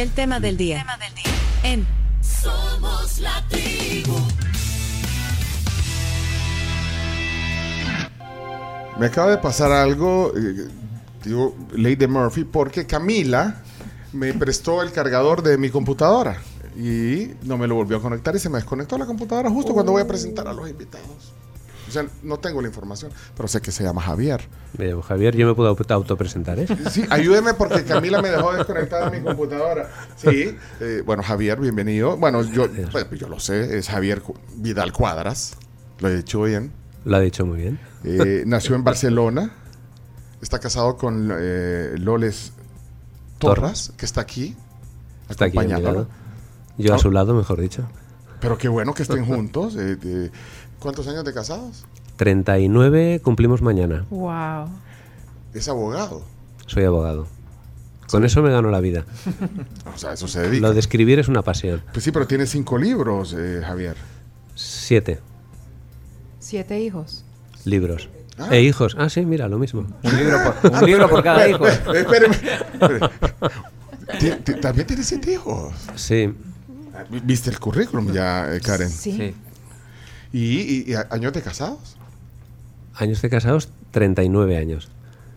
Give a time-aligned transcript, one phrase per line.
[0.00, 0.82] El tema del día.
[1.62, 1.86] En
[2.22, 4.16] Somos la tribu.
[8.98, 10.68] Me acaba de pasar algo, eh,
[11.22, 13.60] digo, ley de Murphy, porque Camila
[14.14, 16.40] me prestó el cargador de mi computadora
[16.74, 19.92] y no me lo volvió a conectar y se me desconectó la computadora justo cuando
[19.92, 21.34] voy a presentar a los invitados.
[21.90, 24.48] O sea, no tengo la información, pero sé que se llama Javier.
[24.78, 26.66] Me llamo Javier, yo me puedo auto- autopresentar, ¿eh?
[26.88, 29.90] Sí, ayúdeme porque Camila me dejó desconectada mi computadora.
[30.16, 32.16] Sí, eh, bueno, Javier, bienvenido.
[32.16, 34.22] Bueno, yo, pues, yo lo sé, es Javier
[34.54, 35.56] Vidal Cuadras,
[35.98, 36.70] lo he dicho bien.
[37.04, 37.80] Lo ha dicho muy bien.
[38.04, 39.50] Eh, nació en Barcelona,
[40.40, 42.52] está casado con eh, Loles
[43.38, 44.54] Torras, que está aquí,
[45.28, 45.92] Está aquí acompañándolo.
[46.02, 46.08] lado.
[46.78, 47.88] Yo a su lado, mejor dicho.
[48.40, 49.76] Pero qué bueno que estén juntos.
[49.76, 50.30] eh, de-
[50.80, 51.84] ¿Cuántos años de casados?
[52.16, 54.06] 39 cumplimos mañana.
[54.10, 54.68] Wow.
[55.54, 56.22] Es abogado.
[56.66, 57.26] Soy abogado.
[58.10, 59.04] Con eso me gano la vida.
[59.94, 60.68] O sea, eso se dedica.
[60.68, 61.82] Lo de escribir es una pasión.
[61.92, 63.96] Pues sí, pero tiene cinco libros, eh, Javier.
[64.54, 65.20] Siete
[66.38, 67.24] Siete hijos.
[67.64, 68.08] libros.
[68.38, 68.48] Ah.
[68.50, 68.96] E hijos.
[68.98, 69.86] Ah, sí, mira, lo mismo.
[70.02, 71.66] Un libro por, un libro por cada hijo.
[71.94, 72.36] Espéreme.
[74.62, 75.74] También tiene siete hijos.
[75.96, 76.32] Sí,
[77.24, 78.88] ¿Viste el currículum ya, eh, Karen?
[78.88, 79.12] Sí.
[79.12, 79.34] Sí.
[80.32, 81.96] ¿Y, y- y años de casados?
[82.94, 84.88] años de casados, 39 años.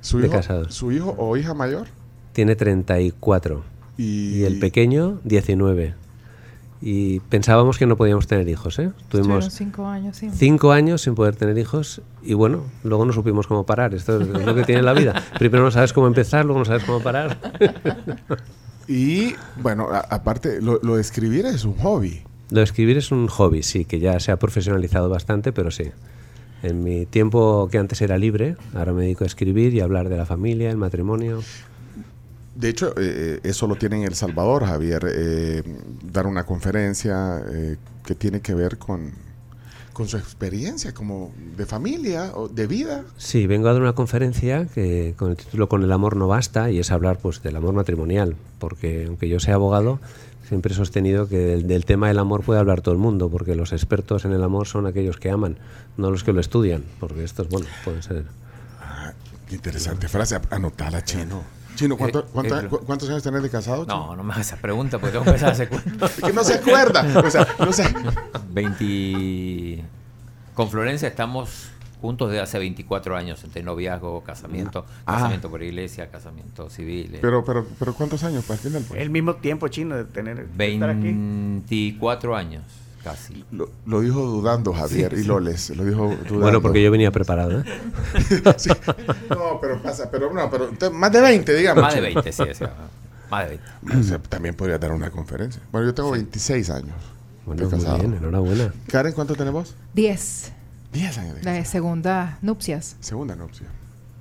[0.02, 0.74] ¿Su De hijo, casados.
[0.76, 1.88] ¿Su hijo o hija mayor?
[2.34, 3.64] Tiene 34.
[3.98, 5.94] Y, Y el pequeño, 19.
[6.82, 8.92] Y pensábamos que no podíamos tener hijos, ¿eh?
[9.08, 10.34] Tuvimos cinco años sin.
[10.34, 13.94] cinco años sin poder tener hijos y bueno, luego no supimos cómo parar.
[13.94, 15.24] Esto es lo que tiene la vida.
[15.40, 17.38] Primero no sabes cómo empezar, luego no sabes cómo parar.
[18.88, 22.22] Y bueno, a- aparte, lo, lo de escribir es un hobby.
[22.54, 25.86] Lo de escribir es un hobby, sí, que ya se ha profesionalizado bastante, pero sí.
[26.62, 30.08] En mi tiempo que antes era libre, ahora me dedico a escribir y a hablar
[30.08, 31.42] de la familia, el matrimonio.
[32.54, 35.04] De hecho, eh, eso lo tiene en El Salvador, Javier.
[35.10, 35.64] eh,
[36.04, 39.14] dar una conferencia eh, que tiene que ver con,
[39.92, 43.04] con su experiencia como de familia o de vida.
[43.18, 46.70] Sí, vengo a dar una conferencia que con el título Con el amor no basta
[46.70, 50.00] y es hablar pues del amor matrimonial, porque aunque yo sea abogado,
[50.54, 53.56] siempre he sostenido que del, del tema del amor puede hablar todo el mundo, porque
[53.56, 55.58] los expertos en el amor son aquellos que aman,
[55.98, 58.24] no los que lo estudian, porque estos, bueno, pueden ser...
[58.80, 59.12] Ah,
[59.50, 60.40] qué interesante frase.
[60.52, 61.42] Anotala, Chino.
[61.76, 63.84] Chino, ¿cuánto- Eh, cuánto- eh, cu- ¿cuántos años tenés de casado?
[63.86, 64.08] Chino?
[64.10, 66.06] No, no me hagas esa pregunta porque tengo que empezar hace cuánto.
[66.06, 67.04] Es que no se acuerda.
[67.26, 67.84] O sea, no sé.
[68.52, 69.84] 20.
[70.54, 71.70] Con Florencia estamos
[72.04, 75.14] juntos desde hace 24 años, entre noviazgo, casamiento, Ah.
[75.16, 77.16] casamiento por iglesia, casamiento civil.
[77.16, 77.20] eh.
[77.22, 78.84] Pero, pero, pero ¿cuántos años para el final?
[78.86, 79.02] pues?
[79.02, 81.02] El mismo tiempo chino de tener de estar aquí.
[81.04, 82.62] 24 años,
[83.06, 83.46] casi.
[83.54, 85.70] Lo, lo dijo dudando Javier y Loles.
[85.70, 86.40] Lo dijo dudando.
[86.40, 87.62] Bueno, porque yo venía preparado.
[87.62, 87.64] ¿eh?
[88.58, 88.70] Sí.
[89.30, 91.84] No, pero pasa, pero no, pero más de 20, digamos.
[91.84, 92.66] Más de 20, sí, sí,
[93.32, 93.98] más de 20.
[94.00, 95.62] O sea, también podría dar una conferencia.
[95.72, 96.96] Bueno, yo tengo 26 años.
[97.46, 98.74] Bueno, muy bien, enhorabuena.
[98.88, 99.76] Karen, ¿cuánto tenemos?
[99.94, 100.52] Diez.
[100.94, 102.96] 10 años de La de segunda nupcias.
[103.02, 103.68] segunda nupcia.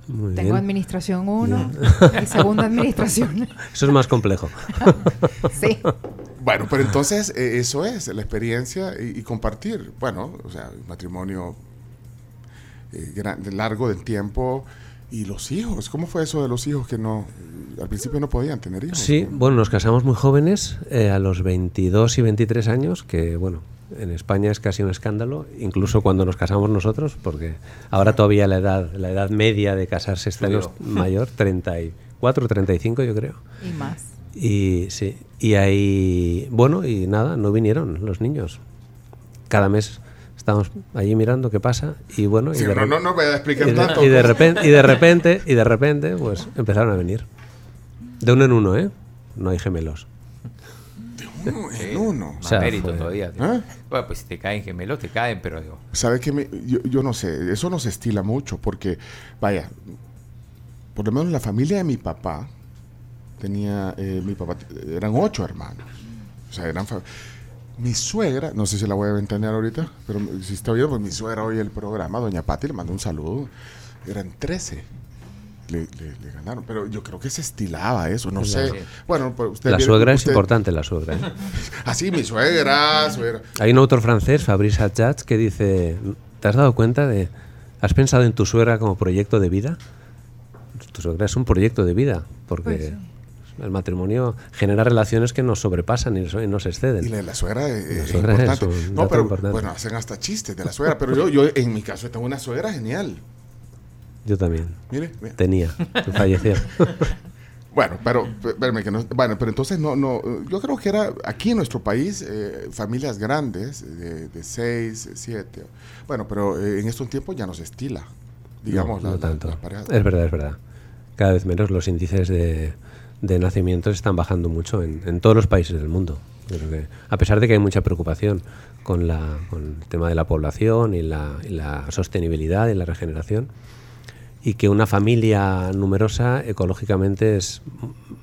[0.07, 0.57] Muy Tengo bien.
[0.57, 1.71] administración 1
[2.21, 3.47] y segunda administración.
[3.73, 4.49] Eso es más complejo.
[5.61, 5.77] sí.
[6.41, 9.93] Bueno, pero entonces eh, eso es la experiencia y, y compartir.
[10.01, 11.55] Bueno, o sea, un matrimonio
[12.91, 14.65] eh, gran- largo del tiempo
[15.09, 15.89] y los hijos.
[15.89, 17.25] ¿Cómo fue eso de los hijos que no,
[17.81, 18.99] al principio no podían tener hijos?
[18.99, 23.61] Sí, bueno, nos casamos muy jóvenes, eh, a los 22 y 23 años, que bueno,
[23.99, 27.55] en España es casi un escándalo, incluso cuando nos casamos nosotros, porque
[27.91, 30.93] ahora todavía la edad, la edad media de casarse está en los- Subió.
[30.93, 33.33] mayor, 34, 35 yo creo.
[33.67, 34.03] Y más.
[34.35, 38.59] Y sí, y ahí, bueno, y nada, no vinieron los niños.
[39.47, 39.99] Cada mes
[40.37, 43.33] estábamos allí mirando qué pasa y bueno, y Sí, de no, no, no voy a
[43.35, 44.03] explicar y de, tanto.
[44.03, 47.25] y de repente, y de repente, y de repente, pues empezaron a venir.
[48.21, 48.89] De uno en uno, ¿eh?
[49.35, 50.07] No hay gemelos.
[51.45, 52.33] Uno en uno.
[52.33, 53.27] Más O sea, mérito fue- todavía.
[53.27, 53.61] ¿Eh?
[53.89, 56.31] Bueno, pues si te caen gemelos, te caen, pero digo, ¿Sabe qué?
[56.31, 58.97] me- yo, yo no sé, eso no se estila mucho porque,
[59.41, 59.69] vaya,
[60.93, 62.47] por lo menos la familia de mi papá
[63.39, 64.55] tenía, eh, mi papá,
[64.87, 65.85] eran ocho hermanos.
[66.49, 66.85] O sea, eran...
[66.87, 67.01] fa-
[67.79, 71.01] Mi suegra, no sé si la voy a entender ahorita, pero si está oyendo, pues
[71.01, 73.49] mi suegra oye el programa, doña Pati, le mandó un saludo.
[74.05, 74.83] Eran 13.
[75.69, 78.69] Le, le- le ganaron, pero yo creo que se estilaba eso, no sé.
[78.69, 78.75] Sí.
[79.07, 81.15] Bueno, pues usted La viene- suegra es importante, la suegra.
[81.15, 81.19] ¿eh?
[81.85, 83.41] Ah, sí, mi suegra, suegra.
[83.59, 85.95] Hay un autor francés, Fabrice Atjat, que dice,
[86.41, 87.29] ¿te has dado cuenta de,
[87.81, 89.77] has pensado en tu suegra como proyecto de vida?
[90.91, 92.93] Tu suegra es un proyecto de vida, porque
[93.61, 97.09] el matrimonio genera relaciones que nos sobrepasan y no- y nos Y exceden.
[97.09, 98.65] la de la suegra es, es suegra es importante.
[98.89, 99.51] un no, pero importante.
[99.53, 102.37] bueno, hacen hasta chistes de la suegra, pero yo, yo en mi caso tengo una
[102.39, 103.15] suegra genial.
[104.25, 104.67] Yo también.
[104.91, 105.35] Mire, mire.
[105.35, 105.69] Tenía,
[106.13, 106.53] falleció.
[107.75, 111.49] Bueno, pero, espérame que no, bueno, pero entonces no, no, yo creo que era aquí
[111.51, 115.63] en nuestro país eh, familias grandes de, de seis, siete,
[116.07, 118.03] bueno, pero eh, en estos tiempos ya no se estila,
[118.63, 119.49] digamos, no, la- no tanto.
[119.49, 120.57] Es verdad, es verdad.
[121.15, 122.73] Cada vez menos los índices de,
[123.23, 126.19] de nacimientos están bajando mucho en, en todos los países del mundo.
[126.47, 128.43] Creo que, a pesar de que hay mucha preocupación
[128.83, 132.85] con, la, con el tema de la población y la, y la sostenibilidad y la
[132.85, 133.47] regeneración,
[134.43, 137.61] y que una familia numerosa ecológicamente es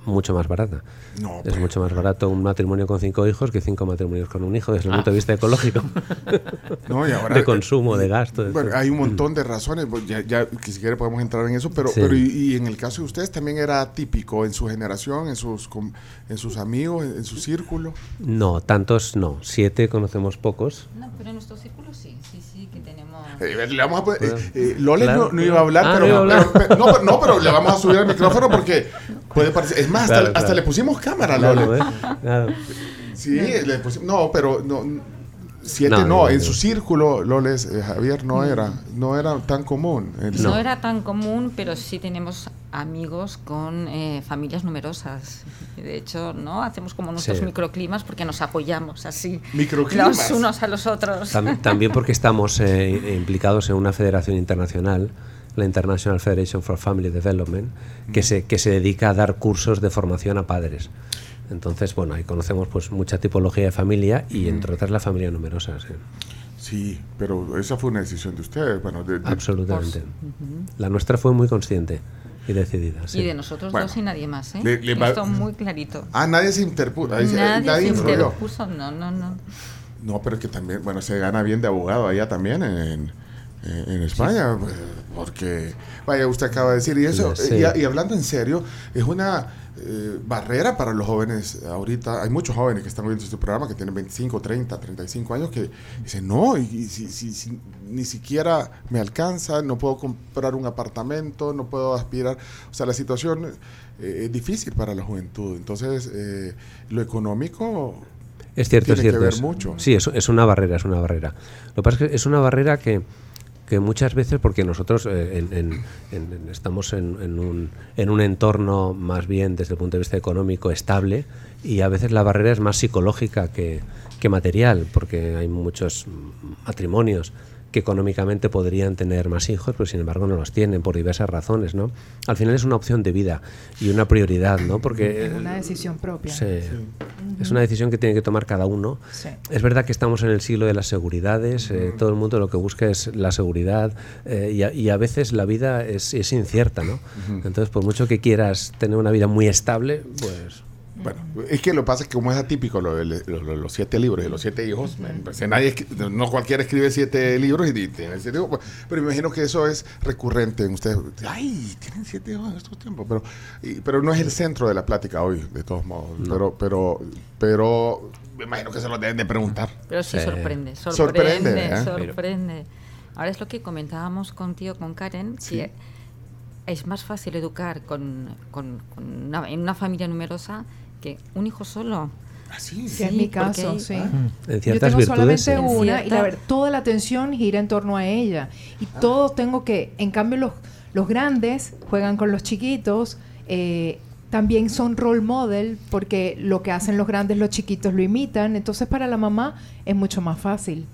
[0.07, 0.83] mucho más barata.
[1.21, 1.59] No, es pues.
[1.59, 4.89] mucho más barato un matrimonio con cinco hijos que cinco matrimonios con un hijo desde
[4.89, 4.97] el Ah.
[4.99, 5.83] punto de vista ecológico.
[6.89, 8.45] No, y ahora- de consumo, de gasto.
[8.45, 8.79] de Bueno, todo.
[8.79, 11.71] hay un montón de razones, pues, ya, ya que si quiere podemos entrar en eso,
[11.71, 12.01] pero, Sí.
[12.01, 15.37] pero y, y en el caso de ustedes también era típico en su generación, en
[15.37, 15.93] sus, com-
[16.29, 17.93] en sus amigos, en, en su círculo.
[18.19, 19.39] No, tantos no.
[19.43, 20.89] Siete conocemos pocos.
[20.99, 21.80] No, pero en nuestro círculo
[23.41, 25.93] Eh, le vamos a poner- eh, eh, Lole Claro, no, no iba a hablar, Ah,
[25.95, 26.47] pero, no a hablar.
[26.53, 28.89] pero- pero- no, no, pero le vamos a subir el micrófono porque
[29.33, 29.79] puede parecer.
[29.79, 30.55] Es más, hasta, Claro, hasta claro.
[30.57, 31.79] le pusimos cámara, Claro, Lole.
[31.81, 31.85] ¿eh?
[32.23, 32.47] Claro.
[33.15, 33.31] Sí,
[33.65, 34.07] le pusimos.
[34.07, 34.85] No, pero no.
[35.63, 39.63] Siete No, no, no, en su círculo, Loles, eh, Javier, no era, no era tan
[39.63, 40.13] común.
[40.23, 40.57] El- No.
[40.57, 45.43] era tan común, pero sí tenemos amigos con eh, familias numerosas.
[45.77, 46.63] De hecho, ¿no?
[46.63, 47.45] Hacemos como nuestros Sí.
[47.45, 49.41] microclimas porque nos apoyamos así.
[49.53, 50.31] Microclimas.
[50.31, 51.35] Los unos a los otros.
[51.35, 55.11] Tam- también porque estamos eh, implicados en una federación internacional,
[55.57, 57.69] la International Federation for Family Development,
[58.13, 60.89] que se, que se dedica a dar cursos de formación a padres.
[61.51, 65.79] Entonces, bueno, ahí conocemos pues mucha tipología de familia y entre otras la familia numerosa.
[65.81, 65.95] sí.
[66.59, 68.83] Sí, pero esa fue una decisión de ustedes.
[68.83, 70.03] Bueno, de- de- Absolutamente.
[70.77, 72.01] La nuestra fue muy consciente
[72.47, 73.09] y decidida.
[73.09, 73.21] sí.
[73.21, 73.87] Y de nosotros Bueno.
[73.87, 74.61] dos y nadie más, ¿eh?
[74.63, 76.07] Le- le va- Esto muy clarito.
[76.13, 77.09] Ah, nadie se interpuso.
[77.15, 77.27] nadie,
[77.95, 79.37] se interpuso, no, no, no.
[80.03, 83.91] No, pero es que también, bueno, se gana bien de abogado allá también en, en-
[83.91, 84.75] en España, pues,
[85.15, 85.73] porque,
[86.07, 87.55] vaya, usted acaba de decir, y eso, Sí.
[87.57, 88.63] y, y hablando en serio,
[88.95, 89.47] es una
[89.83, 92.23] eh, barrera para los jóvenes ahorita.
[92.23, 95.71] Hay muchos jóvenes que están viendo este programa que tienen 25, 30, 35 años que
[96.03, 100.67] dicen, no, y, y si, si- si ni siquiera me alcanza, no puedo comprar un
[100.67, 102.37] apartamento, no puedo aspirar.
[102.71, 103.47] O sea, la situación
[104.01, 105.57] eh, es difícil para la juventud.
[105.57, 106.55] Entonces, eh,
[106.91, 107.95] lo económico
[108.57, 109.21] Es cierto, es tiene que cierto.
[109.21, 109.75] ver es- mucho.
[109.79, 111.35] Sí, es, es una barrera, es una barrera.
[111.69, 113.03] Lo que pasa es que es una barrera que,
[113.71, 115.39] que muchas veces, porque nosotros eh,
[116.13, 116.93] en- estamos
[117.39, 121.25] un, en un entorno más bien desde el punto de vista económico estable
[121.63, 123.81] y a veces la barrera es más psicológica que,
[124.29, 126.07] material, porque hay muchos
[126.67, 127.33] matrimonios
[127.71, 131.75] que económicamente podrían tener más hijos, pero sin embargo no los tienen por diversas razones,
[131.75, 131.91] ¿no?
[132.27, 133.43] Al final es una opción de vida
[133.81, 134.81] y una prioridad, ¿no?
[134.81, 136.33] Porque Es una decisión propia.
[136.33, 136.61] Sí.
[137.41, 138.99] Es una decisión que tiene que tomar cada uno.
[139.13, 139.29] Sí.
[139.51, 142.49] Es verdad que estamos en el siglo de las seguridades, eh, todo el mundo lo
[142.49, 143.93] que busca es la seguridad
[144.25, 146.99] eh, y, a, y a veces la vida es, es incierta, ¿no?
[147.29, 150.65] Entonces, por mucho que quieras tener una vida muy estable, pues...
[151.03, 153.73] Bueno, es que lo que pasa es que como es atípico lo lo- lo- los
[153.73, 155.75] siete libros y los siete hijos, pues, nadie
[156.11, 159.67] no cualquiera escribe siete libros y tiene siete hijos, pues, pero me imagino que eso
[159.67, 160.99] es recurrente en ustedes.
[161.27, 163.23] Ay, tienen siete hijos en estos tiempos, pero,
[163.63, 166.11] y- pero no es el centro de la plática hoy, de todos modos.
[166.29, 167.01] Pero, pero,
[167.39, 169.71] pero me imagino que se lo deben de preguntar.
[169.89, 170.25] Pero sí Sí.
[170.25, 171.85] sorprende, Sorprende, sorprende, ¿eh?
[171.85, 172.67] sorprende.
[173.17, 175.57] Ahora es lo que comentábamos contigo, con Karen, Sí.
[175.57, 175.73] que
[176.67, 180.65] es más fácil educar con, con- con una, en una familia numerosa
[181.01, 182.11] que un hijo solo.
[182.55, 182.87] Así.
[182.99, 183.95] Que es mi caso, hay- sí.
[183.95, 185.07] En Yo ciertas tengo virtudes...
[185.43, 185.77] solamente sí.
[185.81, 188.49] una y la ver- toda la atención gira en torno a ella.
[188.81, 190.53] Y todo tengo que, en cambio los,
[190.93, 193.99] los grandes juegan con los chiquitos, eh,
[194.31, 198.87] también son role model porque lo que hacen los grandes los chiquitos lo imitan, entonces
[198.89, 200.87] para la mamá es mucho más fácil.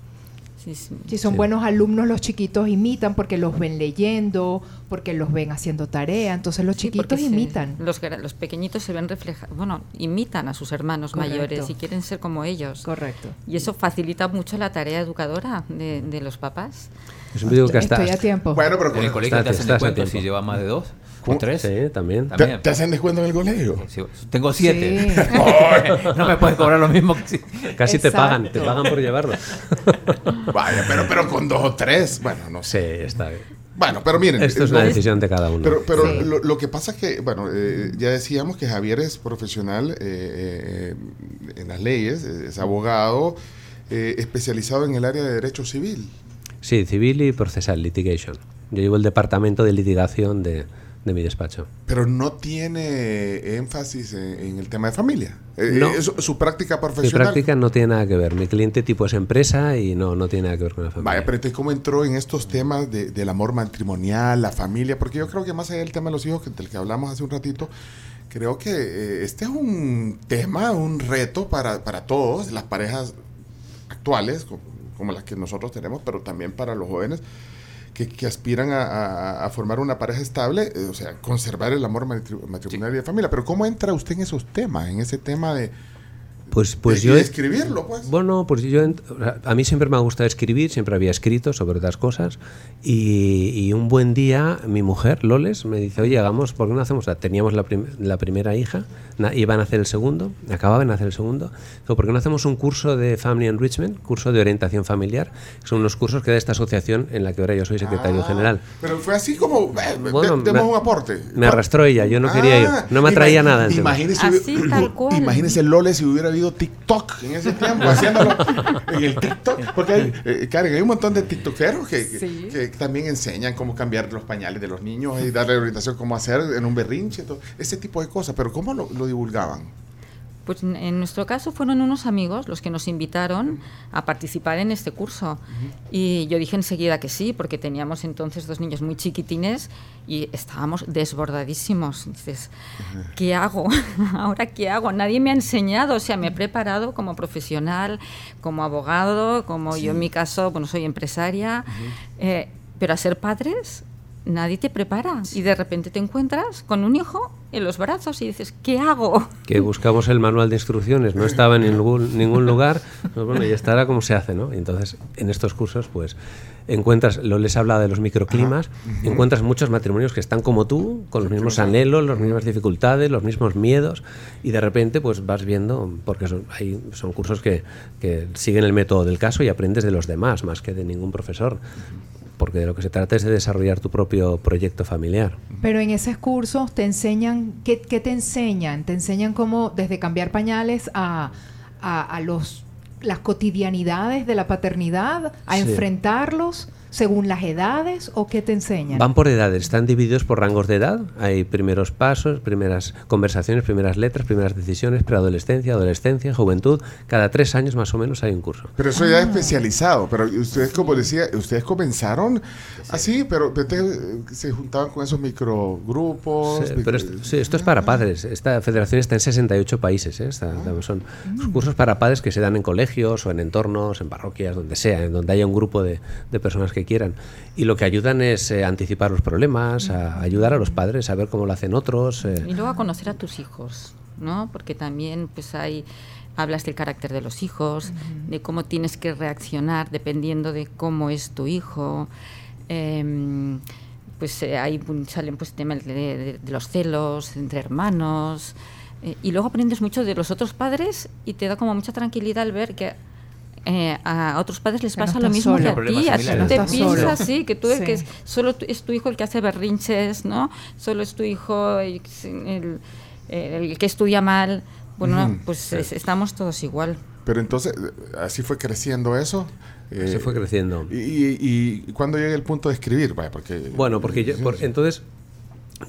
[0.67, 0.95] Sí, sí.
[1.07, 1.37] Si son Sí.
[1.37, 6.65] buenos alumnos, los chiquitos imitan porque los ven leyendo, porque los ven haciendo tarea, entonces
[6.65, 7.77] los chiquitos se- imitan.
[7.79, 11.35] los, los pequeños se ven reflejados, bueno, imitan a sus hermanos Correcto.
[11.37, 12.81] mayores y quieren ser como ellos.
[12.83, 13.29] Correcto.
[13.47, 16.89] Y eso facilita mucho la tarea educadora de, de los papás.
[17.33, 17.95] Siempre digo que hasta...
[17.95, 18.53] Estoy a tiempo.
[18.53, 20.85] Bueno, pero En el colegio te hacen descuento si llevas más de dos.
[21.27, 21.61] O tres.
[21.61, 22.29] Sí, también.
[22.29, 22.61] ¿te, También.
[22.61, 23.83] te hacen descuento en el colegio?
[23.87, 25.13] Sí, tengo siete.
[25.13, 25.21] Sí.
[26.17, 27.39] no me puedes cobrar lo mismo que si.
[27.75, 29.33] Casi te pagan, te pagan por llevarlo.
[30.53, 32.97] Vaya, pero, pero con dos o tres, bueno, no sé.
[32.97, 33.41] Sí, está bien.
[33.75, 34.41] Bueno, pero miren.
[34.41, 35.63] Esto es una decisión de cada uno.
[35.63, 36.25] Pero, pero Sí.
[36.25, 39.95] lo, lo que pasa es que, bueno, eh, ya decíamos que Javier es profesional eh,
[40.01, 40.95] eh,
[41.57, 43.35] en las leyes, es abogado
[43.89, 46.09] eh, especializado en el área de derecho civil.
[46.59, 48.35] Sí, civil y procesal, litigation.
[48.71, 50.65] Yo llevo el departamento de litigación de,
[51.07, 51.65] de mi despacho.
[51.87, 55.37] Pero no tiene énfasis en, en el tema de familia.
[55.57, 55.89] Eh, No.
[55.89, 57.27] es su práctica Mi profesional.
[57.29, 58.35] práctica no tiene nada que ver.
[58.35, 61.11] Mi cliente tipo es empresa y no, no tiene nada que ver con la familia.
[61.13, 64.99] Vaya, pero entonces, ¿cómo entró en estos temas de- del amor matrimonial, la familia?
[64.99, 67.11] Porque yo creo que más allá del tema de los hijos, que, del que hablamos
[67.11, 67.69] hace un ratito,
[68.29, 73.13] creo que eh, este es un tema, un reto para, para todos, las parejas
[73.89, 74.61] actuales, como,
[74.97, 77.21] como las que nosotros tenemos, pero también para los jóvenes
[77.97, 81.83] que, que aspiran a, a- a formar una pareja estable, eh, o sea, conservar el
[81.83, 83.27] amor matri- matrimonial y de familia.
[83.31, 85.71] Pero ¿cómo entra usted en esos temas, en ese tema de,
[86.49, 87.15] Pues, pues yo...
[87.15, 87.85] escribirlo?
[87.87, 88.09] Pues?
[88.09, 88.81] Bueno, pues yo,
[89.43, 92.39] a mí siempre me ha gustado escribir, siempre había escrito sobre otras cosas
[92.83, 96.81] y, y un buen día mi mujer, Loles, me dice, oye, hagamos, ¿por qué no
[96.81, 97.03] hacemos?
[97.03, 98.85] O sea, teníamos la, prim- la primera hija,
[99.17, 101.51] na- iban a hacer el segundo, acababan de hacer el segundo,
[101.83, 105.31] digo, ¿por qué no hacemos un curso de Family Enrichment, curso de orientación familiar?
[105.63, 108.27] Son unos cursos que da esta asociación en la que ahora yo soy secretario Ah,
[108.27, 108.61] general.
[108.81, 111.21] Pero fue así como, eh, Bueno, de- demos me- un aporte.
[111.35, 113.71] me arrastró ella, yo no quería ir, no me atraía nada.
[113.71, 115.15] Imagínese, Así, tal cual.
[115.17, 118.35] imagínese Lole si hubiera TikTok en ese tiempo, haciéndolo
[118.93, 119.73] en el TikTok.
[119.75, 122.17] Porque hay, eh, Karen, hay un montón de TikTokeros que, que-
[122.51, 126.41] que también enseñan cómo cambiar los pañales de los niños y darle orientación cómo hacer
[126.55, 128.35] en un berrinche, todo, ese tipo de cosas.
[128.35, 129.61] Pero ¿cómo lo, lo divulgaban?
[130.47, 133.59] Pues en- nuestro caso fueron unos amigos los que nos invitaron
[133.91, 135.37] a participar en este curso.
[135.91, 139.69] Y yo dije enseguida que sí, porque teníamos entonces dos niños muy chiquitines
[140.07, 142.05] y estábamos desbordadísimos.
[142.07, 142.49] Dices,
[143.15, 143.67] ¿qué hago?
[144.15, 144.91] ¿Ahora qué hago?
[144.91, 147.99] Nadie me ha enseñado, o sea, me he preparado como profesional,
[148.41, 151.65] como abogado, como yo en mi caso, bueno, soy empresaria,
[152.19, 152.47] eh,
[152.79, 153.83] pero a ser padres
[154.27, 155.21] nadie te prepara.
[155.33, 159.27] Y de repente te encuentras con un hijo en los brazos y dices, ¿qué hago?
[159.45, 162.81] que buscamos el manual de instrucciones, no estaba en ningún, ningún lugar,
[163.13, 164.53] pues bueno, ya estará como se hace, ¿no?
[164.53, 166.17] Y entonces, en estos cursos, pues,
[166.67, 168.69] encuentras, lo les habla de los microclimas,
[169.03, 173.23] encuentras muchos matrimonios que están como tú, con los mismos anhelos, las mismas dificultades, los
[173.23, 174.03] mismos miedos,
[174.43, 177.63] y de repente, pues, vas viendo, porque son, hay, son cursos que,
[178.01, 181.13] que siguen el método del caso y aprendes de los demás, más que de ningún
[181.13, 181.59] profesor.
[182.37, 185.37] Porque de lo que se trata es de desarrollar tu propio proyecto familiar.
[185.61, 188.83] Pero en esos cursos te enseñan, ¿qué, qué te enseñan?
[188.83, 191.31] Te enseñan cómo desde cambiar pañales a,
[191.81, 192.63] a, a los,
[193.01, 195.61] las cotidianidades de la paternidad, a Sí.
[195.61, 198.99] enfrentarlos según las edades o qué te enseñan?
[198.99, 201.01] Van por edades, están divididos por rangos de edad.
[201.19, 206.81] Hay primeros pasos, primeras conversaciones, primeras letras, primeras decisiones, preadolescencia, adolescencia, juventud.
[207.07, 208.69] Cada tres años más o menos hay un curso.
[208.75, 210.07] Pero eso ya es especializado.
[210.09, 212.41] Pero ustedes, como decía, ustedes comenzaron
[212.89, 213.53] así, pero
[214.31, 216.67] se juntaban con esos microgrupos.
[216.67, 218.25] Sí, micro- pero esto, sí, esto es para padres.
[218.25, 220.19] Esta federación está en 68 países.
[220.19, 220.27] ¿eh?
[220.27, 221.03] Está- son
[221.51, 225.03] cursos para padres que se dan en colegios o en entornos, en parroquias, donde sea,
[225.03, 225.99] en donde haya un grupo de,
[226.31, 227.13] de personas que quieran.
[227.55, 231.15] Y lo que ayudan es eh, anticipar los problemas, a ayudar a los padres a
[231.15, 232.25] ver cómo lo hacen otros.
[232.25, 232.43] eh.
[232.47, 234.49] Y luego a conocer a tus hijos, ¿no?
[234.51, 235.85] Porque también pues hay
[236.35, 237.91] hablas del carácter de los hijos,
[238.27, 242.07] de cómo tienes que reaccionar dependiendo de cómo es tu hijo.
[242.69, 243.59] Em,
[244.19, 248.55] pues eh, ahí salen pues temas de, de- de los celos entre hermanos.
[249.03, 252.41] eh, y luego aprendes mucho de los otros padres y te da como mucha tranquilidad
[252.43, 252.93] al ver que
[253.67, 256.07] eh, a otros padres les Que no pasa lo mismo que a ti.
[256.09, 256.93] A ti te No solo.
[256.95, 257.83] piensas sí, que tú Sí.
[257.83, 260.49] que es, solo es tu hijo el que hace berrinches, ¿no?
[260.77, 262.79] Solo es tu hijo el, el-
[263.29, 264.63] el que estudia mal.
[264.97, 265.37] Bueno, Ujú.
[265.45, 266.97] pues es- estamos todos igual.
[267.25, 269.47] Pero entonces, eh, así fue creciendo eso.
[269.91, 270.87] Se eh, fue creciendo.
[270.91, 273.13] Y, y, y cuándo llega el punto de escribir?
[273.13, 275.01] Vaya, porque, Bueno, porque yo- por- entonces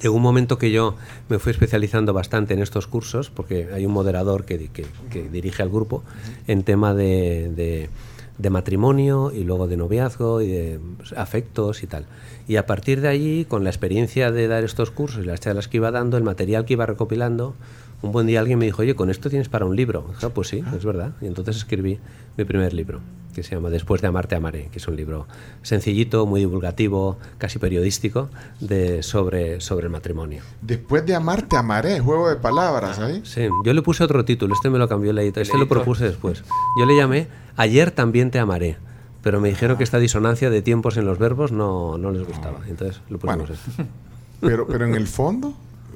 [0.01, 0.95] llegó un momento que yo
[1.29, 5.27] me fui especializando bastante en estos cursos, porque hay un moderador que, di- que- que
[5.29, 6.03] dirige al grupo
[6.47, 7.89] en tema de, de-
[8.37, 10.79] de matrimonio y luego de noviazgo y de
[11.17, 12.05] afectos y tal.
[12.47, 15.67] Y a partir de allí, con la experiencia de dar estos cursos y las charlas
[15.67, 17.53] que iba dando, el material que iba recopilando,
[18.01, 20.05] un buen día alguien me dijo, oye, con esto tienes para un libro.
[20.09, 21.11] Dije, "Ah, pues sí, es verdad.
[21.21, 21.99] Y entonces escribí
[22.37, 23.01] mi primer libro,
[23.35, 25.27] que se llama Después de amarte, amaré, que es un libro
[25.63, 28.29] sencillito, muy divulgativo, casi periodístico,
[28.61, 30.41] de, sobre, sobre el matrimonio.
[30.61, 33.21] Después de amarte, amaré, juego de palabras ahí.
[33.25, 36.05] Sí, yo le puse otro título, este me lo cambió el editor, este lo propuse
[36.05, 36.43] después.
[36.79, 37.27] Yo le llamé
[37.57, 38.77] Ayer también te amaré,
[39.21, 42.59] pero me dijeron que esta disonancia de tiempos en los verbos no, no les gustaba,
[42.69, 43.53] entonces lo pusimos Bueno.
[43.53, 43.85] este.
[44.41, 45.53] Pero, pero en el fondo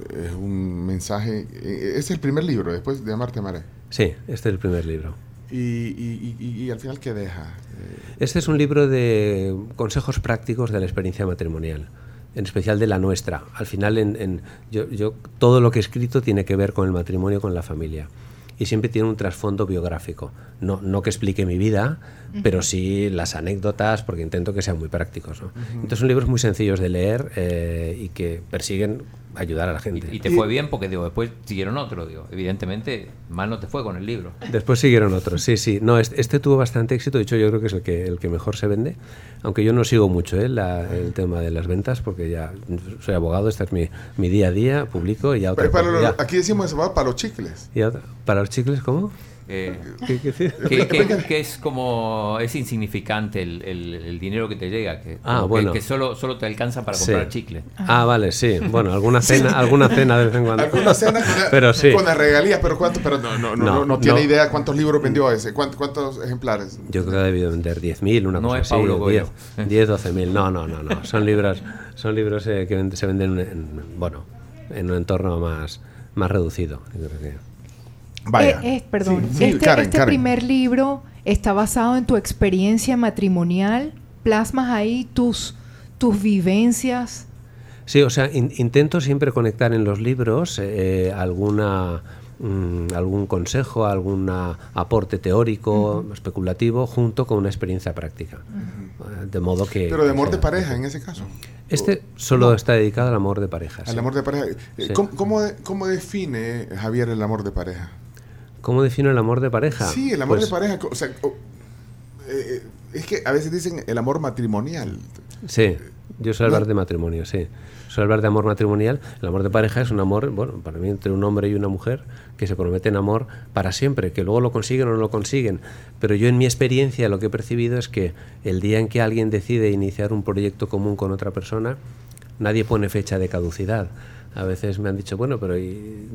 [0.09, 1.47] es un mensaje.
[1.53, 3.61] eh, Es el primer libro, después de amarte, amaré.
[3.89, 5.15] Sí, este es el primer libro.
[5.51, 7.43] Y, y, y, y al final, ¿qué deja?
[7.79, 11.89] Eh, Este es un libro de consejos prácticos de la experiencia matrimonial,
[12.33, 13.43] en especial de la nuestra.
[13.53, 16.87] Al final, en, en- yo, yo- todo lo que he escrito tiene que ver con
[16.87, 18.07] el matrimonio, con la familia.
[18.57, 20.31] Y siempre tiene un trasfondo biográfico.
[20.61, 21.99] No, no que explique mi vida,
[22.43, 25.41] pero sí las anécdotas, porque intento que sean muy prácticos.
[25.41, 25.51] ¿no?
[25.73, 29.03] Entonces son libros muy sencillos de leer eh, y que persiguen
[29.35, 30.07] ayudar a la gente.
[30.11, 32.27] Y, te fue bien porque digo, después siguieron otro, digo.
[32.31, 34.31] Evidentemente, mal no te fue con el libro.
[34.51, 35.79] Después siguieron otros, sí, sí.
[35.81, 38.19] No, este, este, tuvo bastante éxito, de hecho yo creo que es el que, el
[38.19, 38.95] que mejor se vende,
[39.41, 40.45] aunque yo no sigo mucho ¿eh?
[40.45, 42.53] el tema de las ventas porque ya
[43.01, 46.37] soy abogado, este es mi, mi día a día, publico y ya otra para Aquí
[46.37, 47.69] decimos para los chicles.
[47.73, 47.81] Y
[48.25, 49.11] ¿Para los chicles cómo?
[49.47, 49.77] Eh,
[51.27, 55.73] que, es como es insignificante el, dinero que te llega que, ah, bueno.
[55.73, 57.63] que, solo solo te alcanza para comprar chicle.
[57.77, 58.59] Ah vale sí.
[58.59, 60.63] Bueno alguna cena alguna cena de vez en cuando.
[60.63, 61.21] Alguna cena
[61.51, 61.91] pero sí.
[61.91, 65.29] con las regalías pero cuánto pero no no no, no, tiene idea cuántos libros vendió
[65.29, 65.53] ese.
[65.53, 69.31] Cuántos, ejemplares yo creo que ha debido vender 10.000 una cosa es así, Paulo 10,
[69.67, 71.03] 10 12.000 no no no no.
[71.03, 71.61] Son libros
[71.95, 74.23] son libros eh, que se venden en, bueno
[74.69, 75.81] en un entorno más
[76.15, 77.52] más reducido yo creo que
[78.25, 78.61] Vaya.
[78.61, 83.93] Eh, eh, perdón, este, este primer libro está basado en tu experiencia matrimonial.
[84.23, 85.55] Plasmas ahí tus,
[85.97, 87.27] tus vivencias.
[87.85, 92.01] Sí, o sea, intento siempre conectar en los libros eh, alguna
[92.39, 98.39] mm, algún consejo, algún aporte teórico, especulativo, junto con una experiencia práctica.
[99.29, 99.89] De modo que.
[99.89, 101.23] Pero de amor de pareja en ese caso.
[101.67, 103.83] Este solo está dedicado al amor de pareja.
[103.85, 104.45] Al amor de pareja.
[104.93, 107.91] ¿Cómo define Javier el amor de pareja?
[108.63, 109.89] ¿Cómo defino el amor de pareja?
[109.89, 110.79] Sí, el amor de pues pareja.
[110.89, 111.09] O sea,
[112.29, 114.99] eh, es que a veces dicen el amor matrimonial.
[115.49, 115.75] Sí,
[116.19, 117.47] yo soy hablar de matrimonio, sí.
[117.89, 119.01] Soy hablar de amor matrimonial.
[119.21, 121.67] El amor de pareja es un amor, bueno, para mí entre un hombre y una
[121.67, 122.05] mujer
[122.37, 125.59] que se prometen amor para siempre, que luego lo consiguen o no lo consiguen.
[125.99, 128.13] Pero yo en mi experiencia lo que he percibido es que
[128.45, 131.75] el día en que alguien decide iniciar un proyecto común con otra persona,
[132.39, 133.89] nadie pone fecha de caducidad
[134.35, 136.09] a veces me han dicho, bueno, pero y,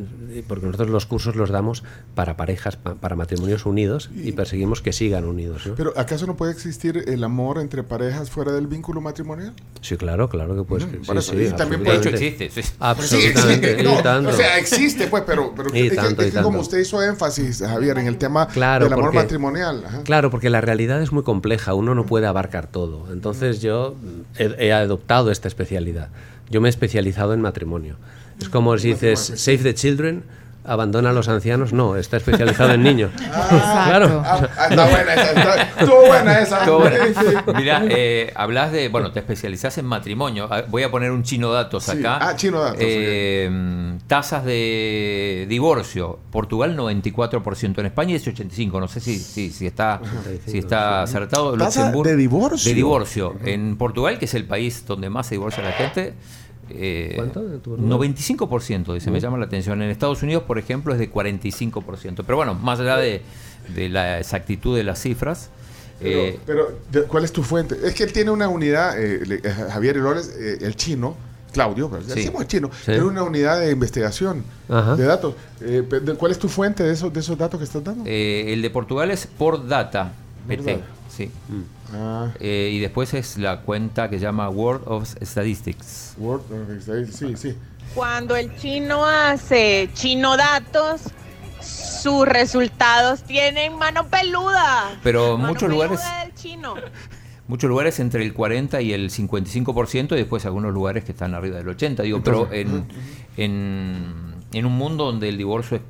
[0.46, 1.84] porque nosotros los cursos los damos
[2.14, 5.62] para parejas, para matrimonios unidos y, perseguimos que sigan unidos.
[5.76, 9.54] ¿Pero acaso no puede existir el amor entre parejas fuera del vínculo matrimonial?
[9.80, 10.86] Sí, claro, claro que puede.
[10.86, 12.50] Mm, sí, y también puede, de hecho existe.
[12.50, 12.68] Sí.
[12.78, 13.86] Absolutamente.
[13.86, 18.18] o sea, existe, pues, pero, pero es, que, como usted hizo énfasis, Javier, en el
[18.18, 19.84] tema del amor matrimonial.
[20.04, 23.12] Claro, porque la realidad es muy compleja, uno no puede abarcar todo.
[23.12, 23.94] Entonces yo
[24.38, 26.08] he adoptado esta especialidad.
[26.50, 27.96] Yo me he especializado en matrimonio.
[28.40, 30.22] Es como si dices Save the Children,
[30.68, 33.10] abandona a los ancianos, no, está especializado en niños.
[33.50, 34.22] Ah, claro.
[34.24, 37.44] Ah, ah, está buena esa, estuvo buena esa.
[37.56, 40.48] Mira, eh, hablas de, bueno, te especializas en matrimonio.
[40.68, 42.18] Voy a poner un chino datos acá.
[42.20, 42.78] Ah, chino datos.
[42.80, 46.18] Eh, tasas de divorcio.
[46.30, 48.80] Portugal 94%, en España es 85%.
[48.80, 50.00] No sé si, si, si está,
[50.46, 51.56] si está acertado.
[51.56, 52.70] de divorcio?
[52.70, 53.34] De divorcio.
[53.44, 56.14] En Portugal, que es el país donde más se divorcia la gente,
[56.70, 57.42] eh, ¿Cuánto?
[57.42, 59.80] 95%, dice, me llama la atención.
[59.82, 62.22] En Estados Unidos, por ejemplo, es de 45%.
[62.24, 63.22] Pero bueno, más allá de,
[63.74, 65.50] la exactitud de las cifras.
[66.00, 67.76] Pero, eh, ¿cuál es tu fuente?
[67.84, 71.16] Es que él tiene una unidad, eh, eh Javier Lores, el chino,
[71.52, 75.34] Claudio, pero decimos chino, tiene una unidad de investigación de datos.
[76.18, 78.04] ¿Cuál es tu fuente de esos, de esos datos que estás dando?
[78.06, 80.12] el de Portugal es por data,
[80.46, 81.30] PT, sí.
[81.48, 81.77] Mm.
[81.92, 82.30] Ah.
[82.40, 86.14] Eh, y después es la cuenta que llama World of Statistics.
[86.18, 87.58] World of Statistics, sí, sí.
[87.94, 91.02] Cuando el chino hace chino datos,
[91.60, 94.98] sus resultados tienen mano peluda.
[95.02, 96.00] Pero muchos lugares.
[97.46, 101.56] Muchos lugares entre el 40 y el 55% y después algunos lugares que están arriba
[101.56, 102.02] del 80.
[102.02, 102.86] Digo, pero en,
[103.38, 105.82] en, en un mundo donde el divorcio es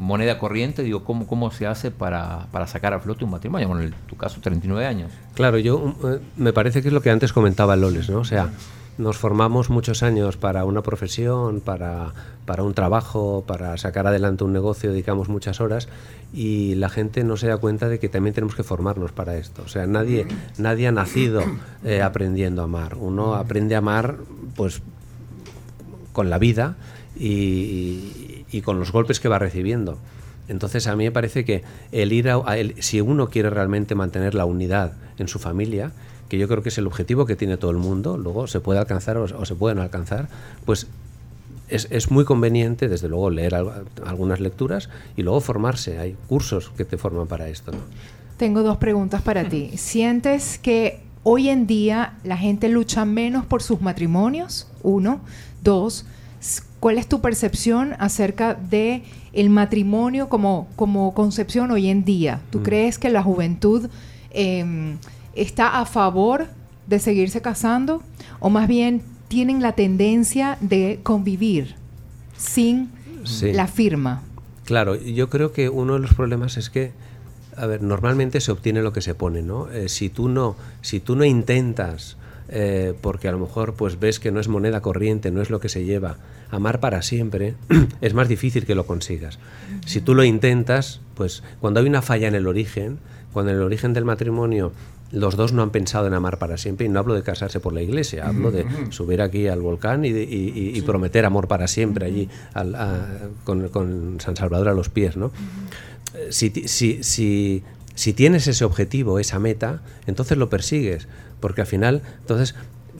[0.00, 3.68] moneda corriente, digo, ¿cómo, cómo se hace para, para sacar a flote un matrimonio?
[3.68, 5.12] Bueno, en tu caso, 39 años.
[5.34, 8.20] Claro, yo eh, me parece que es lo que antes comentaba Loles, ¿no?
[8.20, 8.50] O sea,
[8.96, 12.12] nos formamos muchos años para una profesión, para,
[12.46, 15.88] para un trabajo, para sacar adelante un negocio, dedicamos muchas horas
[16.32, 19.62] y la gente no se da cuenta de que también tenemos que formarnos para esto.
[19.64, 20.26] O sea, nadie,
[20.58, 21.42] nadie ha nacido
[21.84, 22.96] eh, aprendiendo a amar.
[22.96, 24.16] Uno aprende a amar,
[24.56, 24.82] pues,
[26.12, 26.76] con la vida
[27.18, 29.98] y y con los golpes que va recibiendo.
[30.48, 32.42] Entonces a mí me parece que el ir a,
[32.80, 35.92] si uno quiere realmente mantener la unidad en su familia,
[36.28, 38.80] que yo creo que es el objetivo que tiene todo el mundo, luego se puede
[38.80, 40.28] alcanzar o, se pueden alcanzar,
[40.64, 40.88] pues
[41.68, 43.54] es, es, muy conveniente, desde luego, leer
[44.04, 45.98] algunas lecturas y luego formarse.
[45.98, 47.70] Hay cursos que te forman para esto.
[48.36, 49.72] Tengo dos preguntas para ti.
[49.76, 54.66] ¿Sientes que hoy en día la gente lucha menos por sus matrimonios?
[54.82, 55.20] Uno.
[55.62, 56.06] Dos,
[56.80, 59.02] ¿Cuál es tu percepción acerca de
[59.34, 62.40] el matrimonio como, como concepción hoy en día?
[62.48, 62.62] ¿Tú mm.
[62.62, 63.90] crees que la juventud
[64.30, 64.96] em,
[65.34, 66.46] está a favor
[66.86, 68.02] de seguirse casando
[68.40, 71.74] o más bien tienen la tendencia de convivir
[72.34, 72.90] sin
[73.42, 74.22] la firma?
[74.64, 76.92] Claro, yo creo que uno de los problemas es que
[77.60, 79.70] a ver, normalmente se obtiene lo que se pone, ¿no?
[79.70, 82.16] Eh, si tú no, si tú no intentas
[82.52, 85.60] eh, porque a lo mejor pues ves que no es moneda corriente, no es lo
[85.60, 86.16] que se lleva.
[86.50, 87.54] Amar para siempre
[88.00, 89.38] es más difícil que lo consigas.
[89.86, 92.98] Si tú lo intentas, pues cuando hay una falla en el origen,
[93.32, 94.72] cuando en el origen del matrimonio
[95.12, 97.72] los dos no han pensado en amar para siempre, y no hablo de casarse por
[97.72, 101.66] la iglesia, hablo de subir aquí al volcán y, de- y- y prometer amor para
[101.66, 103.06] siempre allí al- a-
[103.44, 105.32] con, con San Salvador a los pies, ¿no?
[106.30, 111.08] Si, si, si, tienes ese objetivo, esa meta, entonces lo persigues,
[111.40, 112.54] porque al final, entonces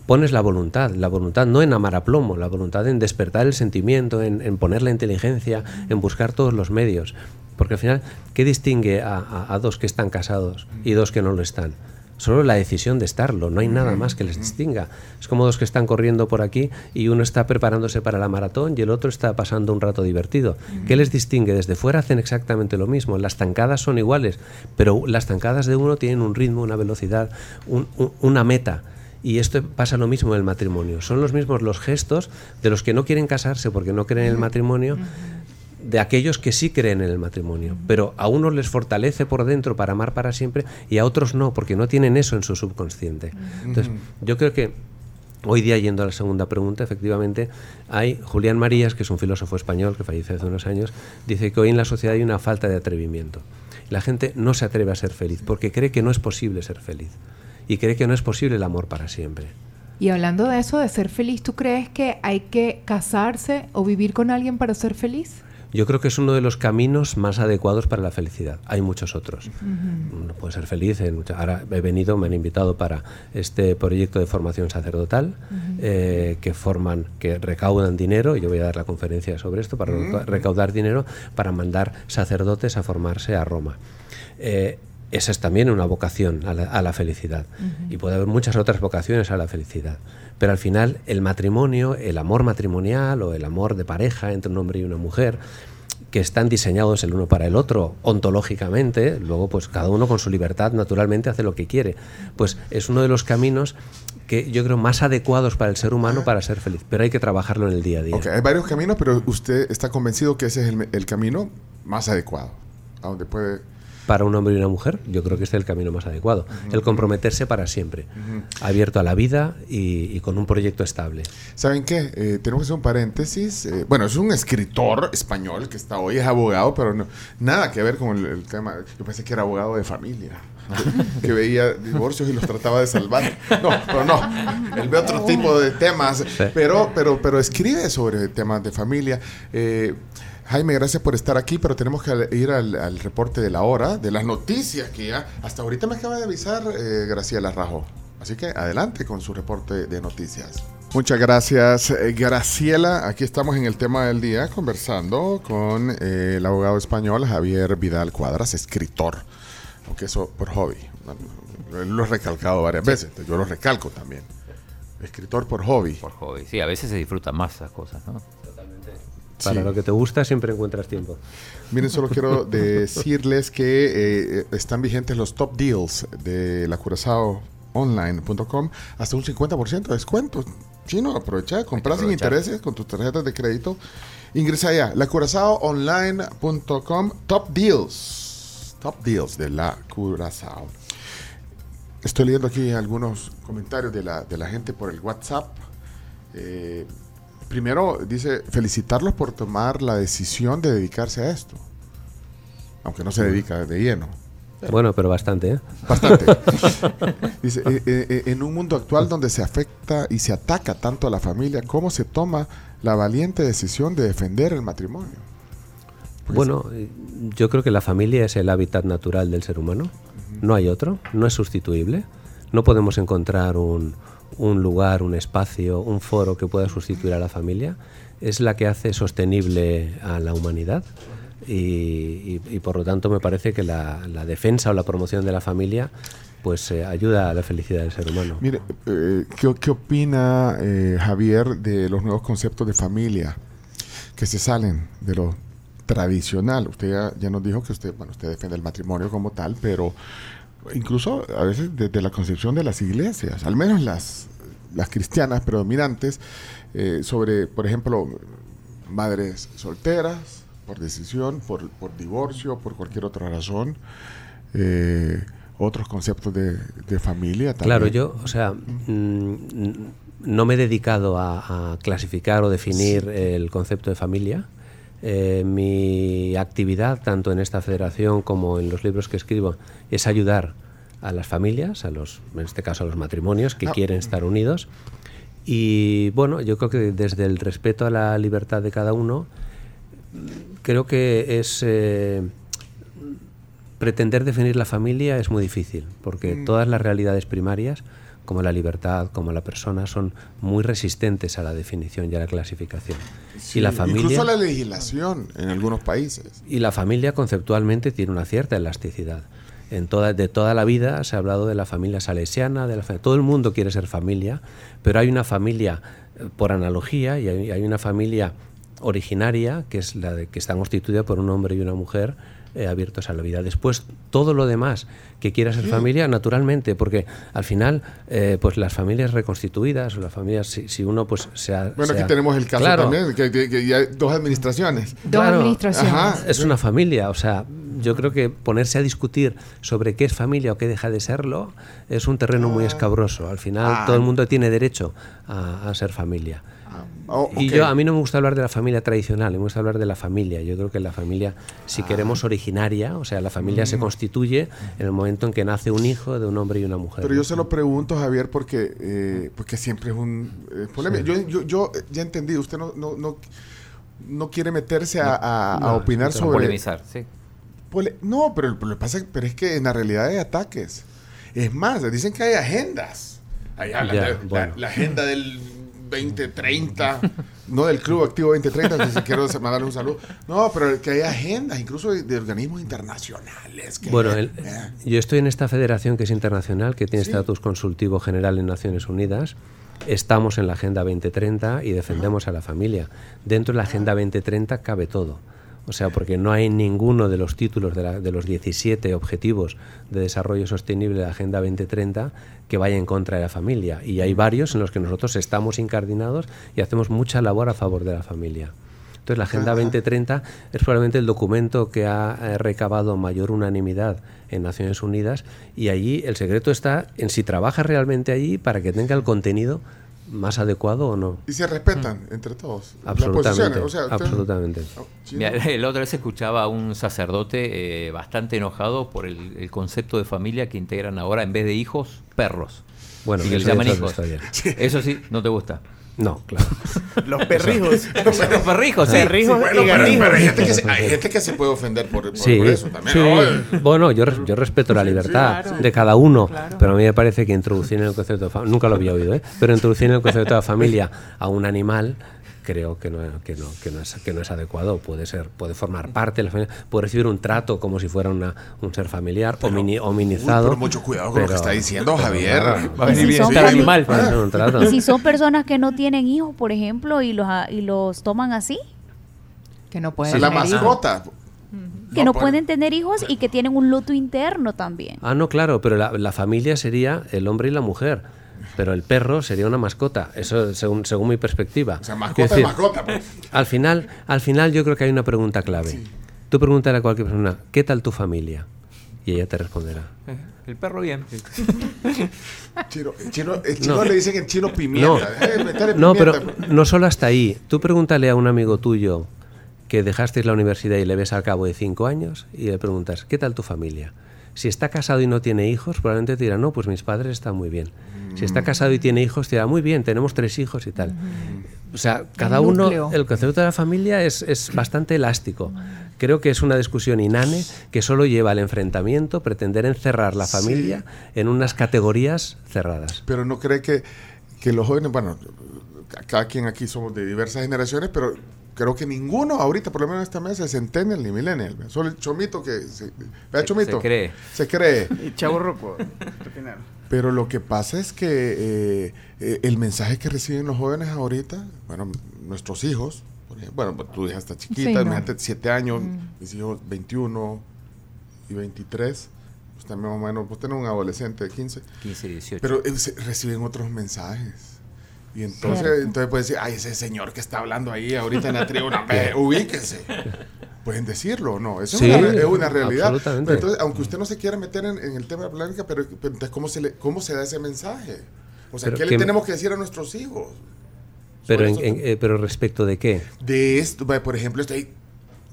[0.06, 3.52] pones la voluntad, la voluntad no en amar a plomo, la voluntad en despertar el
[3.52, 7.14] sentimiento, en, poner la inteligencia, en buscar todos los medios.
[7.56, 8.02] Porque al final,
[8.35, 11.74] ¿qué distingue a- a dos que están casados y dos que no lo están?
[12.20, 14.88] Solo la decisión de estarlo, no hay nada más que les distinga.
[15.18, 18.74] Es como dos que están corriendo por aquí y uno está preparándose para la maratón
[18.76, 20.59] y el otro está pasando un rato divertido.
[20.87, 21.54] ¿Qué les distingue?
[21.54, 23.16] Desde fuera hacen exactamente lo mismo.
[23.16, 24.38] Las tancadas son iguales,
[24.76, 27.30] pero las tancadas de uno tienen un ritmo, una velocidad,
[27.66, 28.83] un- un- una meta.
[29.22, 31.00] Y esto pasa lo mismo en el matrimonio.
[31.02, 32.28] Son los mismos los gestos
[32.62, 34.96] de los que no quieren casarse porque no creen en el matrimonio,
[35.82, 37.76] de aquellos que sí creen en el matrimonio.
[37.86, 41.52] Pero a unos les fortalece por dentro para amar para siempre y a otros no,
[41.54, 43.32] porque no tienen eso en su subconsciente.
[43.64, 44.72] Entonces, yo creo que
[45.44, 47.48] hoy día, yendo a la segunda pregunta, efectivamente,
[47.88, 50.92] hay Julián Marías, que es un filósofo español que falleció hace unos años,
[51.26, 53.40] dice que hoy en la sociedad hay una falta de atrevimiento.
[53.88, 56.80] La gente no se atreve a ser feliz porque cree que no es posible ser
[56.80, 57.10] feliz
[57.66, 59.46] y cree que no es posible el amor para siempre.
[59.98, 64.14] Y hablando de eso, de ser feliz, ¿tú crees que hay que casarse o vivir
[64.14, 65.42] con alguien para ser feliz?
[65.72, 68.59] Yo creo que es uno de los caminos más adecuados para la felicidad.
[68.66, 69.50] Hay muchos otros.
[70.12, 71.00] Uno puede ser feliz.
[71.00, 73.04] En mucha- ahora he venido, me han invitado para
[73.35, 75.35] este proyecto de formación sacerdotal
[75.80, 78.37] eh, que forman, que recaudan dinero.
[78.37, 81.04] y Yo voy a dar la conferencia sobre esto para reca- recaudar dinero
[81.35, 83.76] para mandar sacerdotes a formarse a Roma.
[84.38, 84.78] Eh,
[85.12, 87.44] esa es también una vocación a la, a la felicidad.
[87.90, 89.98] Y puede haber muchas otras vocaciones a la felicidad.
[90.40, 94.57] Pero al final el matrimonio, el amor matrimonial o el amor de pareja entre un
[94.57, 95.38] hombre y una mujer,
[96.11, 100.31] que están diseñados el uno para el otro ontológicamente, luego pues cada uno con su
[100.31, 101.94] libertad naturalmente hace lo que quiere,
[102.37, 103.76] pues es uno de los caminos
[104.26, 107.20] que yo creo más adecuados para el ser humano para ser feliz, pero hay que
[107.20, 108.16] trabajarlo en el día a día.
[108.16, 111.50] Ok, hay varios caminos, pero usted está convencido que ese es el, el camino
[111.85, 112.50] más adecuado.
[113.03, 113.61] A donde puede.
[114.10, 116.44] Para un hombre y una mujer, yo creo que este es el camino más adecuado.
[116.72, 118.06] El comprometerse para siempre,
[118.60, 121.22] abierto a la vida y, y con un proyecto estable.
[121.54, 122.10] ¿Saben qué?
[122.16, 123.66] Eh, tenemos que hacer un paréntesis.
[123.66, 127.06] Eh, bueno, es un escritor español que está hoy, es abogado, pero no,
[127.38, 128.78] nada que ver con el, el tema.
[128.98, 130.40] Yo pensé que era abogado de familia.
[131.20, 133.38] Que, que veía divorcios y los trataba de salvar.
[133.62, 134.20] No, pero no.
[134.76, 136.24] Él ve otro tipo de temas.
[136.52, 139.20] Pero, pero, pero escribe sobre temas de familia.
[139.52, 139.94] Eh,
[140.50, 143.98] Jaime, gracias por estar aquí, pero tenemos que ir al, al reporte de la hora,
[143.98, 147.86] de las noticias que ya hasta ahorita me acaba de avisar eh, Graciela Rajo.
[148.18, 150.64] Así que adelante con su reporte de noticias.
[150.92, 153.06] Muchas gracias, eh, Graciela.
[153.06, 158.10] Aquí estamos en el tema del día conversando con eh, el abogado español Javier Vidal
[158.10, 159.18] Cuadras, escritor,
[159.86, 160.78] aunque eso por hobby.
[161.70, 164.24] Lo he recalcado varias veces, yo lo recalco también.
[165.00, 165.94] Escritor por hobby.
[165.94, 166.44] Por hobby.
[166.44, 168.20] Sí, a veces se disfrutan más esas cosas, ¿no?
[169.42, 169.64] Para Sí.
[169.64, 171.16] lo que te gusta siempre encuentras tiempo.
[171.72, 176.79] Miren, solo quiero decirles que eh, están vigentes los top deals de la
[177.72, 180.44] Online.com hasta un 50% de descuento.
[180.87, 183.76] Chino, aprovecha, comprar sin intereses con tus tarjetas de crédito.
[184.35, 188.76] Ingresa allá, lacurazaoonline.com, top deals.
[188.81, 190.66] Top deals de la Curazao.
[192.03, 195.48] Estoy leyendo aquí algunos comentarios de la, de la gente por el WhatsApp.
[196.35, 196.87] Eh,
[197.50, 201.56] primero dice felicitarlos por tomar la decisión de dedicarse a esto.
[202.84, 204.08] Aunque no se dedica de lleno.
[204.70, 205.60] Bueno, pero bastante, ¿eh?
[205.88, 206.26] Bastante.
[207.42, 211.06] Dice, eh, eh, eh, en un mundo actual donde se afecta y se ataca tanto
[211.06, 212.46] a la familia, ¿cómo se toma
[212.82, 215.16] la valiente decisión de defender el matrimonio?
[216.26, 216.66] Porque Bueno,
[217.34, 219.90] yo creo que la familia es el hábitat natural del ser humano.
[220.42, 222.04] No hay otro, no es sustituible.
[222.52, 223.94] No podemos encontrar un,
[224.36, 227.76] un lugar, un espacio, un foro que pueda sustituir a la familia.
[228.20, 230.84] Es la que hace sostenible a la humanidad.
[231.46, 235.40] Y, por lo tanto me parece que la, la defensa o la promoción de la
[235.40, 235.90] familia
[236.42, 238.36] pues eh, ayuda a la felicidad del ser humano.
[238.40, 243.36] Mire, eh, ¿qué, qué opina eh, Javier de los nuevos conceptos de familia
[244.16, 245.34] que se salen de lo
[245.86, 246.68] tradicional?
[246.68, 249.92] Usted ya, ya nos dijo que usted, bueno, usted defiende el matrimonio como tal, pero
[250.74, 254.28] incluso a veces desde la concepción de las iglesias, al menos las,
[254.74, 256.20] las cristianas predominantes,
[256.74, 258.08] eh, sobre, por ejemplo,
[258.88, 263.76] madres solteras, por decisión, por, por divorcio, por cualquier otra razón,
[264.54, 265.24] eh,
[265.58, 267.78] otros conceptos de, de familia también.
[267.78, 269.34] Claro, yo, o sea, mm,
[270.20, 274.46] no me he dedicado a, a clasificar o definir el concepto de familia.
[275.02, 279.56] Eh, mi actividad, tanto en esta federación como en los libros que escribo,
[279.90, 280.52] es ayudar
[281.00, 284.68] a las familias, a los, en este caso a los matrimonios que quieren estar unidos.
[285.46, 289.26] Y bueno, yo creo que desde el respeto a la libertad de cada uno,
[290.62, 292.22] creo que es eh,
[293.78, 296.44] pretender definir la familia es muy difícil, porque Mm.
[296.44, 297.82] todas las realidades primarias,
[298.30, 302.28] como la libertad, como la persona, son muy resistentes a la definición y a la
[302.28, 302.96] clasificación.
[303.56, 306.44] y la Sí, familia Incluso la legislación en algunos países.
[306.46, 309.24] y la familia conceptualmente tiene una cierta elasticidad.
[309.72, 312.82] En toda, de toda la vida se ha hablado de la familia salesiana, de la
[312.82, 314.42] todo el mundo quiere ser familia,
[314.84, 315.82] pero hay una familia
[316.14, 318.32] eh, por analogía y hay, hay una familia
[318.80, 322.14] originaria que es la de, que está constituida por un hombre y una mujer
[322.54, 323.42] eh, abiertos a la vida.
[323.42, 324.86] Después todo lo demás
[325.20, 330.12] que quiera ser familia, naturalmente, porque al final, eh, pues las familias reconstituidas o las
[330.12, 332.82] familias, si, si uno pues se ha- Bueno, se aquí ha- tenemos el caso Claro.
[332.84, 334.96] también, que, que- que ya hay dos administraciones.
[335.04, 335.92] Dos administraciones.
[335.92, 336.18] Ajá.
[336.26, 337.44] Es una familia, o sea,
[337.82, 341.52] yo creo que ponerse a discutir sobre qué es familia o qué deja de serlo
[341.88, 343.28] es un terreno muy escabroso.
[343.28, 343.82] Al final, Ah.
[343.86, 344.94] todo el mundo tiene derecho
[345.26, 346.42] a, a ser familia.
[347.12, 349.58] Oh, Y yo a mí no me gusta hablar de la familia tradicional, me gusta
[349.58, 350.42] hablar de la familia.
[350.42, 351.34] Yo creo que la familia,
[351.66, 353.80] si queremos originaria, o sea, la familia se Mm.
[353.80, 357.02] constituye en el momento en que nace un hijo de un hombre y una mujer.
[357.02, 361.04] Pero yo se lo pregunto, Javier, porque, eh, porque siempre es un eh, polémico.
[361.04, 363.16] Yo, yo, yo ya entendí, usted no, no, no,
[364.06, 366.32] no quiere meterse a, a- a No, opinar no, sobre...
[366.38, 367.04] Polemizar, sí.
[367.72, 370.84] Pole- no, pero lo que pasa pero es que en la realidad hay ataques.
[371.34, 373.20] Es más, dicen que hay agendas.
[373.58, 374.54] Ya, la, bueno.
[374.56, 375.38] la agenda del
[375.90, 377.00] 2030,
[377.48, 379.98] no del Club Activo 2030, que si quiero mandarle un saludo.
[380.29, 383.79] No, pero que hay agendas, incluso de, de organismos internacionales.
[383.79, 387.11] que- Bueno, el- eh, yo estoy en esta federación que es internacional, que tiene Sí.
[387.11, 389.37] estatus consultivo general en Naciones Unidas.
[389.87, 392.88] Estamos en la Agenda 2030 y defendemos a la familia.
[393.24, 395.18] Dentro de la Agenda 2030 cabe todo.
[395.70, 399.56] O sea, porque no hay ninguno de los títulos de, la- de los 17 objetivos
[399.90, 402.12] de desarrollo sostenible de la Agenda 2030
[402.48, 403.80] que vaya en contra de la familia.
[403.85, 407.85] Y hay varios en los que nosotros estamos incardinados y hacemos mucha labor a favor
[407.85, 408.50] de la familia.
[408.94, 414.42] Entonces, la Agenda 2030 es probablemente el documento que ha eh, recabado mayor unanimidad en
[414.42, 415.24] Naciones Unidas
[415.56, 419.61] y allí el secreto está en si trabaja realmente allí para que tenga el contenido
[420.10, 421.18] más adecuado o no.
[421.26, 422.74] y se respetan entre todos.
[422.84, 423.60] las Absolutamente.
[423.60, 423.64] posiciones.
[423.64, 424.62] O sea, absolutamente.
[425.54, 430.04] El otra vez escuchaba a un sacerdote eh, bastante enojado por el, el concepto de
[430.04, 432.62] familia que integran ahora en vez de hijos, perros.
[433.04, 433.94] Bueno, y que le llaman hijos.
[434.58, 435.60] Eso sí, no te gusta.
[436.00, 436.46] No, claro.
[437.06, 437.88] Los perrijos.
[438.04, 438.94] Los perrijos, sí.
[438.96, 440.06] Perrijos Bueno, y pero, gatijos.
[440.08, 442.46] pero hay, gente que se, hay gente que se puede ofender por, por- Sí, por
[442.48, 442.92] eso también.
[442.92, 443.46] sí.
[443.52, 443.60] ¿no?
[443.60, 445.58] Bueno, yo, yo respeto la libertad claro.
[445.62, 446.56] de cada uno, Claro.
[446.58, 448.92] pero a mí me parece que introducir en el concepto de familia, nunca lo había
[448.94, 449.22] oído, ¿eh?
[449.38, 451.96] pero introducir en el concepto de familia a un animal
[452.52, 454.78] creo que no, que no, que no, es, que no es adecuado.
[454.78, 458.10] Puede ser, puede formar parte de la familia, puede recibir un trato como si fuera
[458.10, 460.48] una, un ser familiar, Uy, hominizado.
[460.48, 462.42] pero mucho cuidado con lo que está diciendo pero Javier.
[462.42, 463.84] nada, Va a venir si bien son el fami- animal.
[463.86, 464.62] puede ser un trato.
[464.62, 468.02] Y si son personas que no tienen hijos, por ejemplo, y los, a- y los
[468.02, 468.58] toman así,
[469.70, 470.62] Que no pueden la tener hijos.
[470.62, 471.02] mascota.
[471.94, 474.98] que no, pueden tener hijos y que tienen un luto interno también.
[475.02, 478.02] Ah, no, claro, pero la, la familia sería el hombre y la mujer.
[478.56, 481.78] Pero el perro sería una mascota, eso según, según mi perspectiva.
[481.80, 482.84] O sea, mascota es decir, mascota.
[482.84, 483.04] pues.
[483.32, 485.80] Al final, al final yo creo que hay una pregunta clave.
[486.28, 488.46] Tú pregúntale a cualquier persona, ¿qué tal tu familia?
[489.06, 489.82] Y ella te responderá.
[490.46, 491.04] El perro bien.
[492.68, 493.84] Chino, el chino, el chino No.
[493.84, 495.08] le dicen el chino pimienta.
[495.22, 497.38] Eh, métale No, pero pimienta, no solo hasta ahí.
[497.48, 499.06] Tú pregúntale a un amigo tuyo
[499.68, 503.04] que dejasteis la universidad y le ves al cabo de cinco años y le preguntas,
[503.04, 503.92] ¿qué tal tu familia?
[504.34, 507.36] Si está casado y no tiene hijos, probablemente te dirá, no, pues mis padres están
[507.36, 507.68] muy bien.
[508.14, 510.94] Si está casado y tiene hijos, te dirá, muy bien, tenemos tres hijos y tal.
[511.72, 512.90] O sea, cada uno, núcleo.
[512.92, 515.52] el concepto de la familia es, es bastante elástico.
[515.98, 520.84] Creo que es una discusión inane que solo lleva al enfrentamiento, pretender encerrar la familia
[521.14, 523.02] en unas categorías cerradas.
[523.06, 523.82] Pero no cree que,
[524.40, 525.16] que los jóvenes, bueno,
[525.88, 528.14] ca- cada quien aquí somos de diversas generaciones, pero
[528.60, 531.54] creo que ninguno ahorita, por lo menos en esta mesa, es centennial ni millennial.
[531.56, 531.70] ¿ve?
[531.70, 532.60] Solo el chomito que...
[532.68, 532.92] Se,
[533.32, 533.78] ¿Vea, chomito?
[533.78, 534.12] se cree.
[534.34, 534.86] Se cree.
[535.02, 535.78] Y chavo roco.
[536.90, 541.46] Pero lo que pasa es que eh, eh, el mensaje que reciben los jóvenes ahorita,
[541.68, 541.90] bueno,
[542.26, 544.82] nuestros hijos, por ejemplo, bueno, pues tu hija está chiquita, Sí, no.
[544.82, 545.98] imagínate, 7 años, Mm.
[546.20, 547.40] mis hijos 21
[548.28, 549.08] y 23,
[549.54, 552.42] pues también más o menos, pues tener un adolescente de 15, 15, 18.
[552.42, 552.74] pero eh,
[553.06, 554.49] reciben otros mensajes.
[555.14, 555.82] Y entonces, Cierto.
[555.82, 559.12] entonces puede decir, ay, ese señor que está hablando ahí ahorita en la tribuna, ve,
[559.16, 559.80] ubíquese.
[560.64, 561.62] pueden decirlo o no.
[561.62, 562.86] Eso Sí, es, una, es una realidad.
[562.88, 563.26] absolutamente.
[563.26, 565.66] Pero entonces, aunque usted no se quiera meter en, en el tema de la polémica,
[565.66, 568.02] pero, pero entonces, ¿cómo se, le, ¿cómo se da ese mensaje?
[568.52, 570.28] O sea, ¿qué le tenemos que decir a nuestros hijos?
[571.26, 573.02] Pero, en- en- eh, pero respecto de qué?
[573.24, 574.72] de esto, por ejemplo, este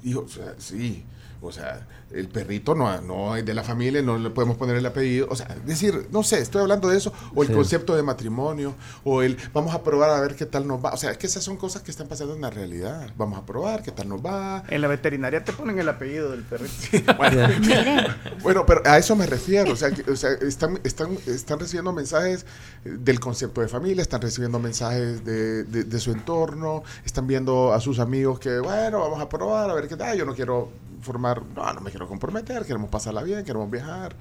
[0.04, 1.04] hijo, o sea, sí,
[1.40, 4.86] o sea, el perrito no, no es de la familia, no le podemos poner el
[4.86, 7.54] apellido, o sea, decir, no sé, estoy hablando de eso, o el Sí.
[7.54, 8.74] concepto de matrimonio,
[9.04, 11.26] o el vamos a probar a ver qué tal nos va, o sea, es que
[11.26, 14.24] esas son cosas que están pasando en la realidad, vamos a probar qué tal nos
[14.24, 14.64] va.
[14.68, 16.72] En la veterinaria te ponen el apellido del perrito.
[18.42, 21.92] Bueno, pero a eso me refiero, o sea, que- o sea, están, están, están recibiendo
[21.92, 22.46] mensajes
[22.84, 27.80] del concepto de familia, están recibiendo mensajes de, de- de su entorno, están viendo a
[27.80, 30.70] sus amigos que, bueno, vamos a probar, a ver qué tal, yo no quiero
[31.02, 34.14] formar, no, no me quiero comprometer, queremos pasarla bien, queremos viajar.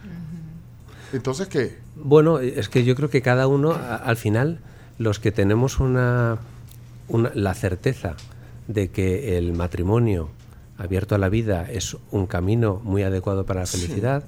[1.13, 1.77] Entonces, ¿qué?
[1.95, 4.59] Bueno, es que yo creo que cada uno, a- al final,
[4.97, 6.37] los que tenemos una,
[7.07, 8.15] una- la certeza
[8.67, 10.29] de que el matrimonio
[10.77, 14.23] abierto a la vida es un camino muy adecuado para la felicidad,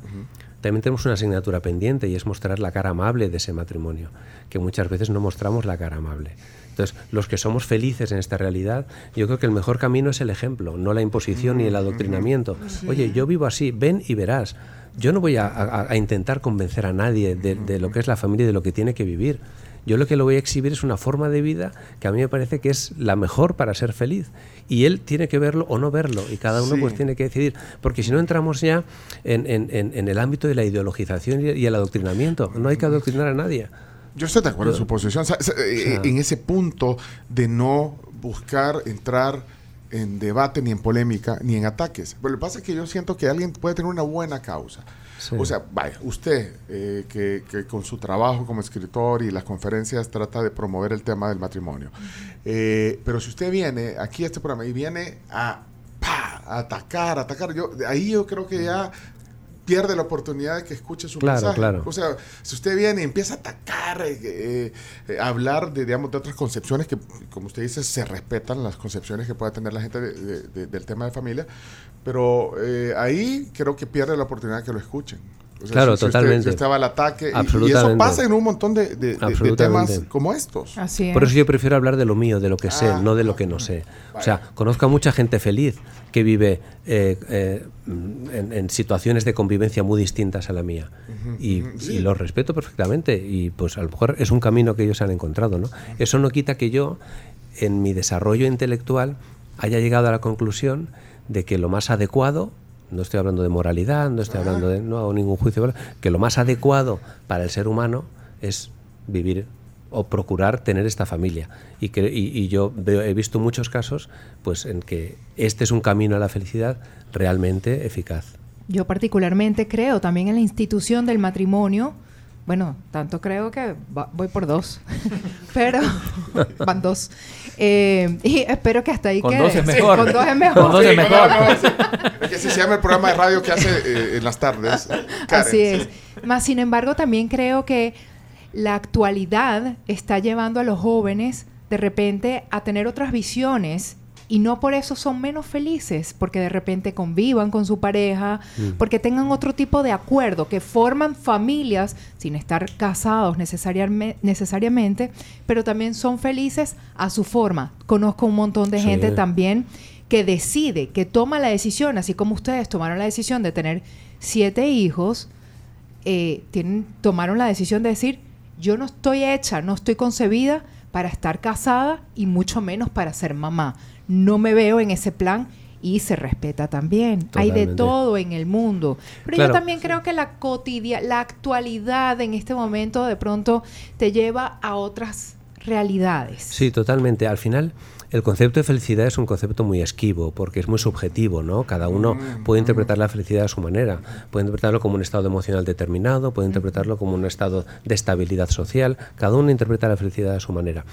[0.62, 4.10] también tenemos una asignatura pendiente y es mostrar la cara amable de ese matrimonio,
[4.50, 6.32] que muchas veces no mostramos la cara amable.
[6.80, 10.22] Entonces, los que somos felices en esta realidad, yo creo que el mejor camino es
[10.22, 12.56] el ejemplo, no la imposición ni el adoctrinamiento.
[12.88, 14.56] Oye, yo vivo así, ven y verás.
[14.98, 18.08] Yo no voy a, a- a intentar convencer a nadie de, de lo que es
[18.08, 19.40] la familia y de lo que tiene que vivir.
[19.86, 22.20] Yo lo que lo voy a exhibir es una forma de vida que a mí
[22.20, 24.28] me parece que es la mejor para ser feliz.
[24.70, 26.22] Y él tiene que verlo o no verlo.
[26.32, 26.82] Y cada uno Sí.
[26.82, 27.54] pues tiene que decidir.
[27.82, 28.84] Porque si no entramos ya
[29.26, 32.52] en, en- en- en el ámbito de la ideologización y el adoctrinamiento.
[32.56, 33.68] No hay que adoctrinar a nadie.
[34.20, 36.98] Yo estoy de acuerdo en su posición, o sea, se- eh, sea- en ese punto
[37.30, 39.44] de no buscar entrar
[39.92, 42.16] en debate, ni en polémica, ni en ataques.
[42.22, 44.82] Pero lo que pasa es que yo siento que alguien puede tener una buena causa.
[45.18, 45.36] Sí.
[45.40, 50.10] O sea, vaya, usted eh, que, que con su trabajo como escritor y las conferencias
[50.10, 51.90] trata de promover el tema del matrimonio.
[52.46, 55.64] Eh, pero si usted viene aquí a este programa y viene a,
[56.46, 58.92] atacar, a atacar, yo, ahí yo creo que ya
[59.70, 61.56] pierde la oportunidad de que escuche su Claro, mensaje.
[61.56, 61.84] claro.
[61.86, 64.74] O sea, si usted viene y empieza a atacar, eh, eh,
[65.08, 66.98] eh, a hablar de, digamos, de otras concepciones que,
[67.30, 70.68] como usted dice, se respetan las concepciones que pueda tener la gente de- de- de-
[70.68, 71.46] del tema de familia,
[72.04, 75.20] pero eh, ahí creo que pierde la oportunidad de que lo escuchen.
[75.62, 76.44] O sea, Claro, si- si usted- totalmente.
[76.44, 77.98] si usted va al ataque, y- y, eso Absolutamente.
[77.98, 78.96] pasa en un montón de,
[79.58, 80.78] temas como estos.
[80.78, 81.14] Así es.
[81.14, 83.02] Por eso yo prefiero hablar de lo mío, de lo que sé, Ah.
[83.04, 83.84] no de lo que no sé.
[84.14, 85.76] O sea, conozco a mucha gente feliz
[86.12, 90.90] que vive eh, eh, en, en situaciones de convivencia muy distintas a la mía.
[91.40, 91.98] Y, Sí.
[91.98, 93.16] y los respeto perfectamente.
[93.18, 95.60] Y pues a lo mejor es un camino que ellos han encontrado.
[95.60, 95.70] ¿no?
[96.00, 96.98] Eso no quita que yo,
[97.60, 99.18] en mi desarrollo intelectual,
[99.58, 100.88] haya llegado a la conclusión
[101.28, 102.52] de que lo más adecuado
[102.92, 106.20] no estoy hablando de moralidad, no estoy hablando de no hago ningún juicio, que lo
[106.20, 108.06] más adecuado para el ser humano
[108.42, 108.72] es
[109.08, 109.46] vivir
[109.92, 111.50] o procurar tener esta familia.
[111.80, 114.10] Y, que, y, y yo veo, he visto muchos casos
[114.44, 116.78] pues en que este es un camino a la felicidad
[117.12, 118.36] realmente eficaz.
[118.68, 121.94] Yo particularmente creo también en la institución del matrimonio.
[122.50, 124.82] Bueno, tanto creo que va- voy por dos.
[125.54, 125.78] Pero
[126.66, 127.12] van dos.
[127.58, 129.42] Eh, y espero que hasta ahí Con quede.
[129.44, 130.00] dos es mejor.
[130.00, 130.64] Con dos es mejor.
[130.64, 131.30] Con dos es mejor.
[131.52, 131.64] es,
[132.22, 134.88] es que así se llama el programa de radio que hace eh, en las tardes.
[134.88, 135.84] Karen, Así es.
[135.84, 135.90] sí.
[136.26, 137.94] Más sin embargo, también creo que
[138.52, 143.96] la actualidad está llevando a los jóvenes de repente a tener otras visiones
[144.32, 148.40] y no por eso son menos felices, porque de repente convivan con su pareja,
[148.78, 153.38] porque tengan otro tipo de acuerdo, que forman familias sin estar casados
[154.22, 155.12] necesariamente,
[155.46, 157.74] pero también son felices a su forma.
[157.86, 158.86] Conozco un montón de Sí.
[158.86, 159.66] gente también
[160.08, 163.82] que decide, que toma la decisión, así como ustedes tomaron la decisión de tener
[164.20, 165.28] siete hijos,
[166.06, 168.20] eh, tienen, tomaron la decisión de decir,
[168.60, 173.34] yo no estoy hecha, no estoy concebida para estar casada y mucho menos para ser
[173.34, 173.76] mamá.
[174.10, 175.48] No me veo en ese plan
[175.82, 177.30] y se respeta también.
[177.36, 178.98] Hay de todo en el mundo.
[179.24, 179.54] Pero Claro.
[179.54, 183.64] yo también creo que la cotidia, la actualidad en este momento de pronto
[183.96, 186.44] te lleva a otras realidades.
[186.44, 187.28] Sí, totalmente.
[187.28, 187.72] Al final,
[188.12, 191.64] el concepto de felicidad es un concepto muy esquivo, porque es muy subjetivo, ¿no?
[191.64, 194.02] Cada uno puede interpretar la felicidad a su manera.
[194.32, 198.98] Puede interpretarlo como un estado emocional determinado, puede interpretarlo como un estado de estabilidad social.
[199.16, 200.86] Cada uno interpreta la felicidad a su manera.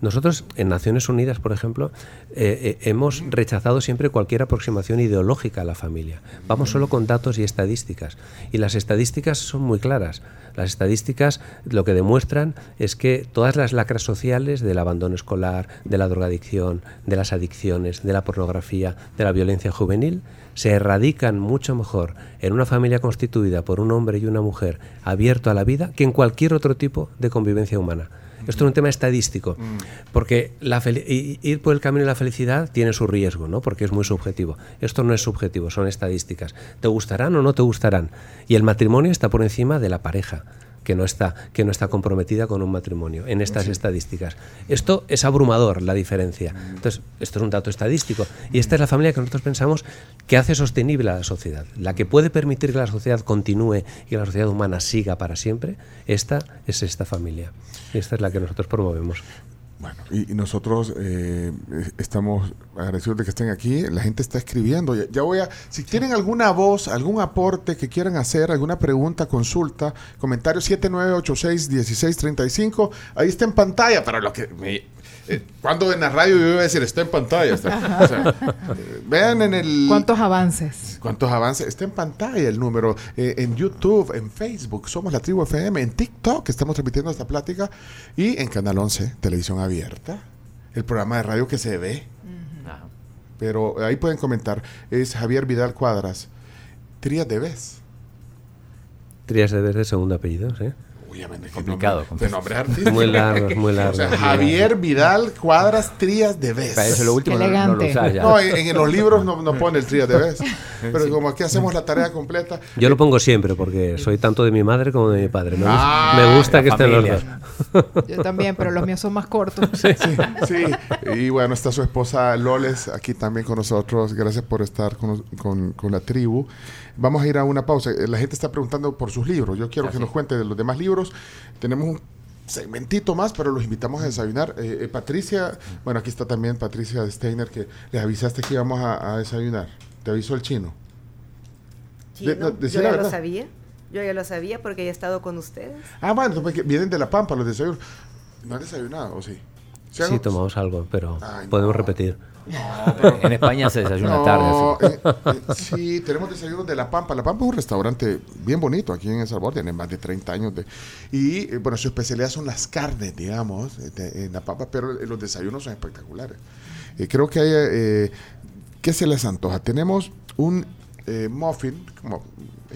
[0.00, 1.92] Nosotros, en Naciones Unidas, por ejemplo,
[2.34, 6.22] eh, eh, hemos rechazado siempre cualquier aproximación ideológica a la familia.
[6.48, 8.16] Vamos solo con datos y estadísticas.
[8.52, 10.22] Y las estadísticas son muy claras.
[10.56, 15.98] Las estadísticas lo que demuestran es que todas las lacras sociales del abandono escolar, de
[15.98, 20.22] la drogadicción, de las adicciones, de la pornografía, de la violencia juvenil,
[20.54, 25.50] se erradican mucho mejor en una familia constituida por un hombre y una mujer abierto
[25.50, 28.08] a la vida que en cualquier otro tipo de convivencia humana.
[28.46, 29.56] Esto es un tema estadístico.
[30.12, 33.60] Porque la ir por el camino de la felicidad tiene su riesgo, ¿no?
[33.60, 34.56] Porque es muy subjetivo.
[34.80, 36.54] Esto no es subjetivo, son estadísticas.
[36.80, 38.10] ¿Te gustarán o no te gustarán?
[38.48, 40.44] Y el matrimonio está por encima de la pareja.
[40.84, 44.36] Que no, está, que no está comprometida con un matrimonio en estas estadísticas.
[44.68, 46.54] Esto es abrumador, la diferencia.
[46.68, 48.26] Entonces, esto es un dato estadístico.
[48.52, 49.84] Y esta es la familia que nosotros pensamos
[50.26, 51.66] que hace sostenible a la sociedad.
[51.78, 55.36] La que puede permitir que la sociedad continúe y que la sociedad humana siga para
[55.36, 55.76] siempre,
[56.06, 57.52] esta es esta familia.
[57.92, 59.22] Y esta es la que nosotros promovemos.
[59.84, 61.52] Bueno, y, y nosotros eh,
[61.98, 63.82] estamos agradecidos de que estén aquí.
[63.82, 64.94] La gente está escribiendo.
[64.94, 65.48] Ya, ya voy a.
[65.68, 72.90] Si tienen alguna voz, algún aporte que quieran hacer, alguna pregunta, consulta, comentario 7986-1635.
[73.14, 74.46] Ahí está en pantalla para lo que.
[74.48, 74.93] me-
[75.28, 77.54] eh, cuando en la radio yo iba a decir está en pantalla.
[77.54, 78.34] está- o sea,
[78.76, 79.86] eh, vean en el.
[79.88, 80.98] ¿Cuántos avances?
[81.00, 81.66] ¿Cuántos avances?
[81.66, 82.96] Está en pantalla el número.
[83.16, 85.80] eh, en YouTube, en Facebook, somos la tribu FM.
[85.80, 87.70] En TikTok estamos repitiendo esta plática.
[88.16, 90.18] Y en Canal 11, Televisión Abierta.
[90.74, 92.06] El programa de radio que se ve.
[93.38, 94.62] Pero ahí pueden comentar.
[94.90, 96.28] Es Javier Vidal Cuadras.
[97.00, 97.78] Trías de vez.
[99.26, 100.66] Trías de vez de segundo apellido, ¿sí?
[101.22, 102.08] Complicado, nombre- complicado.
[102.18, 102.90] De nombre artístico.
[102.90, 103.96] Muy largos, muy O largos.
[103.96, 106.76] sea, muy Javier Vidal Cuadras Trías de vez.
[106.76, 108.20] Eso lo último Qué no, no lo elegante.
[108.20, 110.38] No, en, en los libros no, no pone el trías de vez.
[110.80, 112.60] Pero como aquí hacemos la tarea completa.
[112.76, 115.56] Yo lo pongo siempre porque soy tanto de mi madre como de mi padre.
[115.56, 117.24] Me, gus- Ah, me gusta que estén los dos.
[118.08, 119.68] Yo también, pero los míos son más cortos.
[119.74, 119.88] Sí,
[120.46, 120.64] sí.
[121.14, 124.14] Y bueno, está su esposa Loles aquí también con nosotros.
[124.14, 126.46] Gracias por estar con, con- con la tribu.
[126.96, 127.90] Vamos a ir a una pausa.
[127.90, 129.58] Eh, La gente está preguntando por sus libros.
[129.58, 131.12] Yo quiero que nos cuente de los demás libros.
[131.58, 132.00] Tenemos un
[132.46, 134.54] segmentito más, pero los invitamos a desayunar.
[134.58, 139.14] Eh, eh, Patricia, bueno, aquí está también Patricia Steiner, que les avisaste que íbamos a,
[139.14, 139.68] a desayunar.
[140.02, 140.72] Te avisó el chino.
[142.14, 143.46] Chino, De- no, decía yo la ya lo sabía.
[143.94, 145.72] Yo ya lo sabía porque he estado con ustedes.
[146.00, 147.78] Ah, bueno, entonces que vienen de La Pampa los desayunos.
[148.44, 149.38] ¿No han desayunado o sí?
[149.92, 151.78] ¿Sí tomamos algo, pero Ay, podemos no.
[151.78, 152.18] repetir.
[153.22, 154.44] En España se desayuna tarde.
[154.48, 157.14] No, eh, eh, sí, tenemos desayunos de La Pampa.
[157.14, 160.32] La Pampa es un restaurante bien bonito aquí en El Salvador, tiene más de 30
[160.32, 160.54] años.
[160.56, 160.66] De,
[161.12, 165.06] y eh, bueno, su especialidad son las carnes, digamos, de- en La Pampa, pero eh,
[165.06, 166.36] los desayunos son espectaculares.
[166.98, 168.10] Eh, creo que hay, eh,
[168.82, 169.60] ¿qué se les antoja?
[169.60, 170.66] Tenemos un
[171.06, 172.22] eh, muffin, como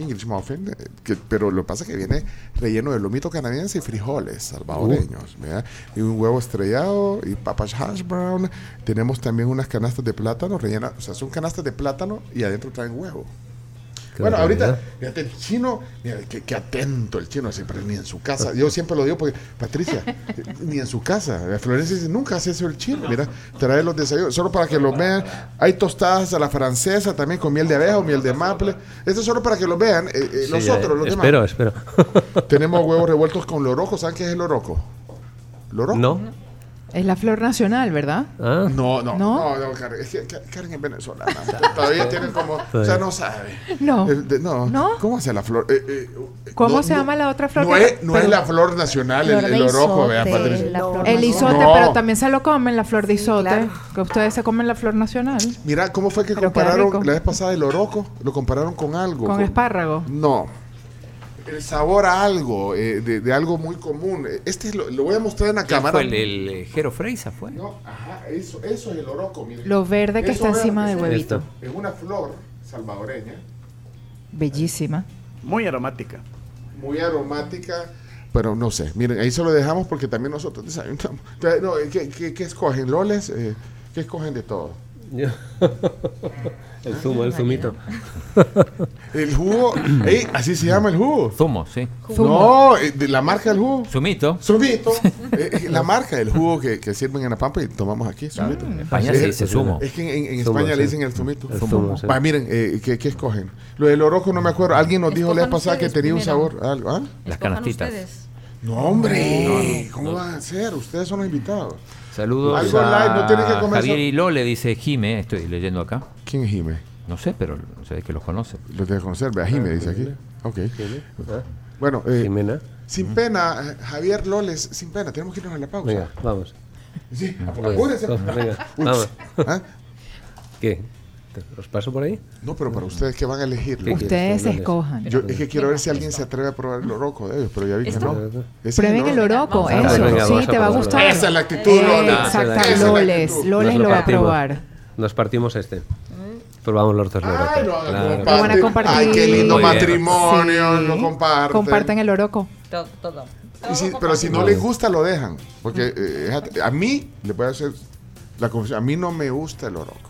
[0.01, 2.25] English muffin, eh, que, pero lo que pasa es que viene
[2.57, 5.65] relleno de lomito canadiense y frijoles salvadoreños, ¿verdad?
[5.97, 8.51] Y un huevo estrellado y papas hash brown.
[8.85, 12.71] Tenemos también unas canastas de plátano rellenas, o sea, son canastas de plátano y adentro
[12.71, 13.25] traen huevo.
[14.19, 18.21] Qué bueno, ahorita, fíjate, el chino, mira, qué, atento el chino, siempre ni en su
[18.21, 18.53] casa.
[18.53, 20.03] Yo siempre lo digo porque, Patricia,
[20.61, 21.41] ni en su casa.
[21.61, 23.09] Florencia dice, nunca hace eso el chino.
[23.09, 23.29] Mira,
[23.61, 25.23] trae los desayunos, solo para que los vean.
[25.57, 28.75] Hay tostadas a la francesa también con miel de abeja o miel de maple.
[29.07, 30.09] Esto es solo para que los vean.
[30.09, 31.51] Eh, eh, Sí, los ya, otros, los espero, demás.
[31.53, 31.73] espero.
[32.49, 33.97] Tenemos huevos revueltos con loroco.
[33.97, 34.85] ¿Saben qué es el loroco?
[35.71, 35.97] ¿Loroco?
[35.97, 36.48] ¿No?
[36.93, 38.25] Es la flor nacional, ¿verdad?
[38.41, 39.59] Ah, No, no, ¿No?
[39.59, 41.35] no, no, Karen, es que Ka- Karen es venezolana.
[41.75, 43.59] Todavía tienen como, o sea, no sabe.
[43.81, 44.09] No.
[44.09, 44.67] El de- no.
[44.67, 44.93] ¿No?
[44.99, 45.67] ¿Cómo se la flor?
[45.69, 46.11] Eh, eh,
[46.55, 48.75] ¿Cómo no, se no, llama la otra flor No, que- es, no es la flor
[48.75, 50.71] nacional, el, Flor el vea, isote, Patricia.
[50.71, 51.73] la flor El isote, No.
[51.75, 53.49] pero también se lo comen, la flor de Sí, isote.
[53.51, 53.69] claro.
[53.95, 55.39] Que ustedes se comen la flor nacional.
[55.65, 58.07] Mira, ¿cómo fue que Pero compararon la vez pasada el oroco?
[58.25, 59.27] Lo compararon con algo.
[59.27, 60.05] Con espárrago.
[60.09, 60.47] No.
[61.51, 64.27] El sabor a algo, eh, de, de algo muy común.
[64.45, 65.93] Este es lo, lo voy a mostrar en la ¿Quién cámara.
[65.93, 67.31] fue el, el eh, Jero Freisa?
[67.31, 67.51] ¿Fue?
[67.51, 69.65] No, ajá, eso, eso es el oroco, mire.
[69.67, 71.43] Lo verde que Eso está encima del huevito.
[71.63, 72.33] Es una flor
[72.69, 73.35] salvadoreña.
[74.33, 75.05] Bellísima.
[75.43, 76.21] Muy aromática.
[76.81, 77.91] muy aromática,
[78.33, 78.93] pero no sé.
[78.95, 81.21] Miren, ahí se lo dejamos porque también nosotros desayunamos.
[81.63, 82.91] No, ¿qué, qué, qué escogen?
[82.91, 83.31] ¿Loles?
[83.31, 83.55] Eh,
[83.95, 84.73] ¿Qué escogen de todo?
[86.85, 87.75] el zumo, el zumito.
[89.15, 89.75] El jugo,
[90.07, 91.33] ey, así se llama el jugo.
[91.37, 91.89] Zumo, sí.
[92.19, 93.85] No, eh, de la marca del jugo.
[93.87, 94.37] Zumito.
[94.41, 94.93] Sumito.
[95.33, 98.29] Eh, eh, la marca del jugo que, que sirven en la pampa y tomamos aquí,
[98.29, 98.67] Sumito.
[98.67, 99.79] En España Es se dice zumo.
[99.81, 100.79] Es que en, en Zumo, España sí.
[100.79, 101.49] le dicen el zumito.
[101.51, 102.07] El zumo, sí.
[102.21, 103.51] Miren, eh, ¿qué, qué escogen?
[103.79, 104.77] Lo del oroco no me acuerdo.
[104.77, 106.59] Alguien nos dijo la vez pasada que tenía un sabor.
[106.63, 107.03] algo, ¿ah?
[107.25, 107.89] Las canastitas.
[107.89, 108.29] ustedes.
[108.63, 109.89] No, hombre.
[109.93, 110.75] ¿Cómo van a ser?
[110.75, 111.75] Ustedes son los invitados.
[112.19, 116.03] Saludos Algo a no tiene que comer Javier y Lole, dice Jime, estoy leyendo acá.
[116.25, 116.79] ¿Quién es Jime?
[117.07, 117.57] No sé, pero
[117.87, 118.57] se ve que los conoce.
[118.77, 120.09] Lo debe conocer, ve a Jime, dice aquí.
[120.43, 120.59] Ok.
[121.31, 121.43] Ah,
[121.79, 122.59] Bueno, eh, Jimena.
[122.87, 125.87] sin pena, Javier Loles, sin pena, tenemos que irnos a la pausa.
[125.87, 126.55] Venga, vamos.
[127.15, 128.07] Sí, Venga, apúrese.
[128.09, 129.09] venga, Uy, vamos.
[129.47, 129.61] ¿ah?
[130.61, 130.83] ¿Qué?
[131.55, 132.19] ¿Te- ¿Os paso por ahí?
[132.43, 133.79] No, pero para ustedes, ¿qué van a elegir?
[133.93, 134.59] Ustedes Loles?
[134.59, 135.05] escojan.
[135.05, 137.51] Yo es que quiero ver si alguien se atreve a probar el oroco de ellos,
[137.55, 138.15] pero ya vi que no.
[138.77, 140.27] Prueben el oroco, Vamos a eso.
[140.39, 141.07] sí, a te va a gustar.
[141.07, 142.25] Esa es la actitud, Eh, Lola.
[142.27, 143.45] Exacto, Loles.
[143.45, 144.61] Loles lo va a probar.
[144.97, 145.83] Nos partimos este.
[146.65, 147.23] Probamos los dos.
[147.25, 147.83] Ay, lo Claro.
[147.83, 148.25] comparten.
[148.25, 148.95] Lo van a compartir.
[148.97, 150.87] Ay, qué lindo matrimonio, Sí.
[150.87, 151.53] lo comparten.
[151.53, 152.47] Comparten el oroco.
[152.71, 152.87] Todo.
[153.01, 153.25] todo.
[153.73, 155.37] Y si- pero si no les gusta, lo dejan.
[155.63, 157.73] Porque eh, a mí, le voy a hacer
[158.39, 160.08] la confesión, a mí no me gusta el oroco.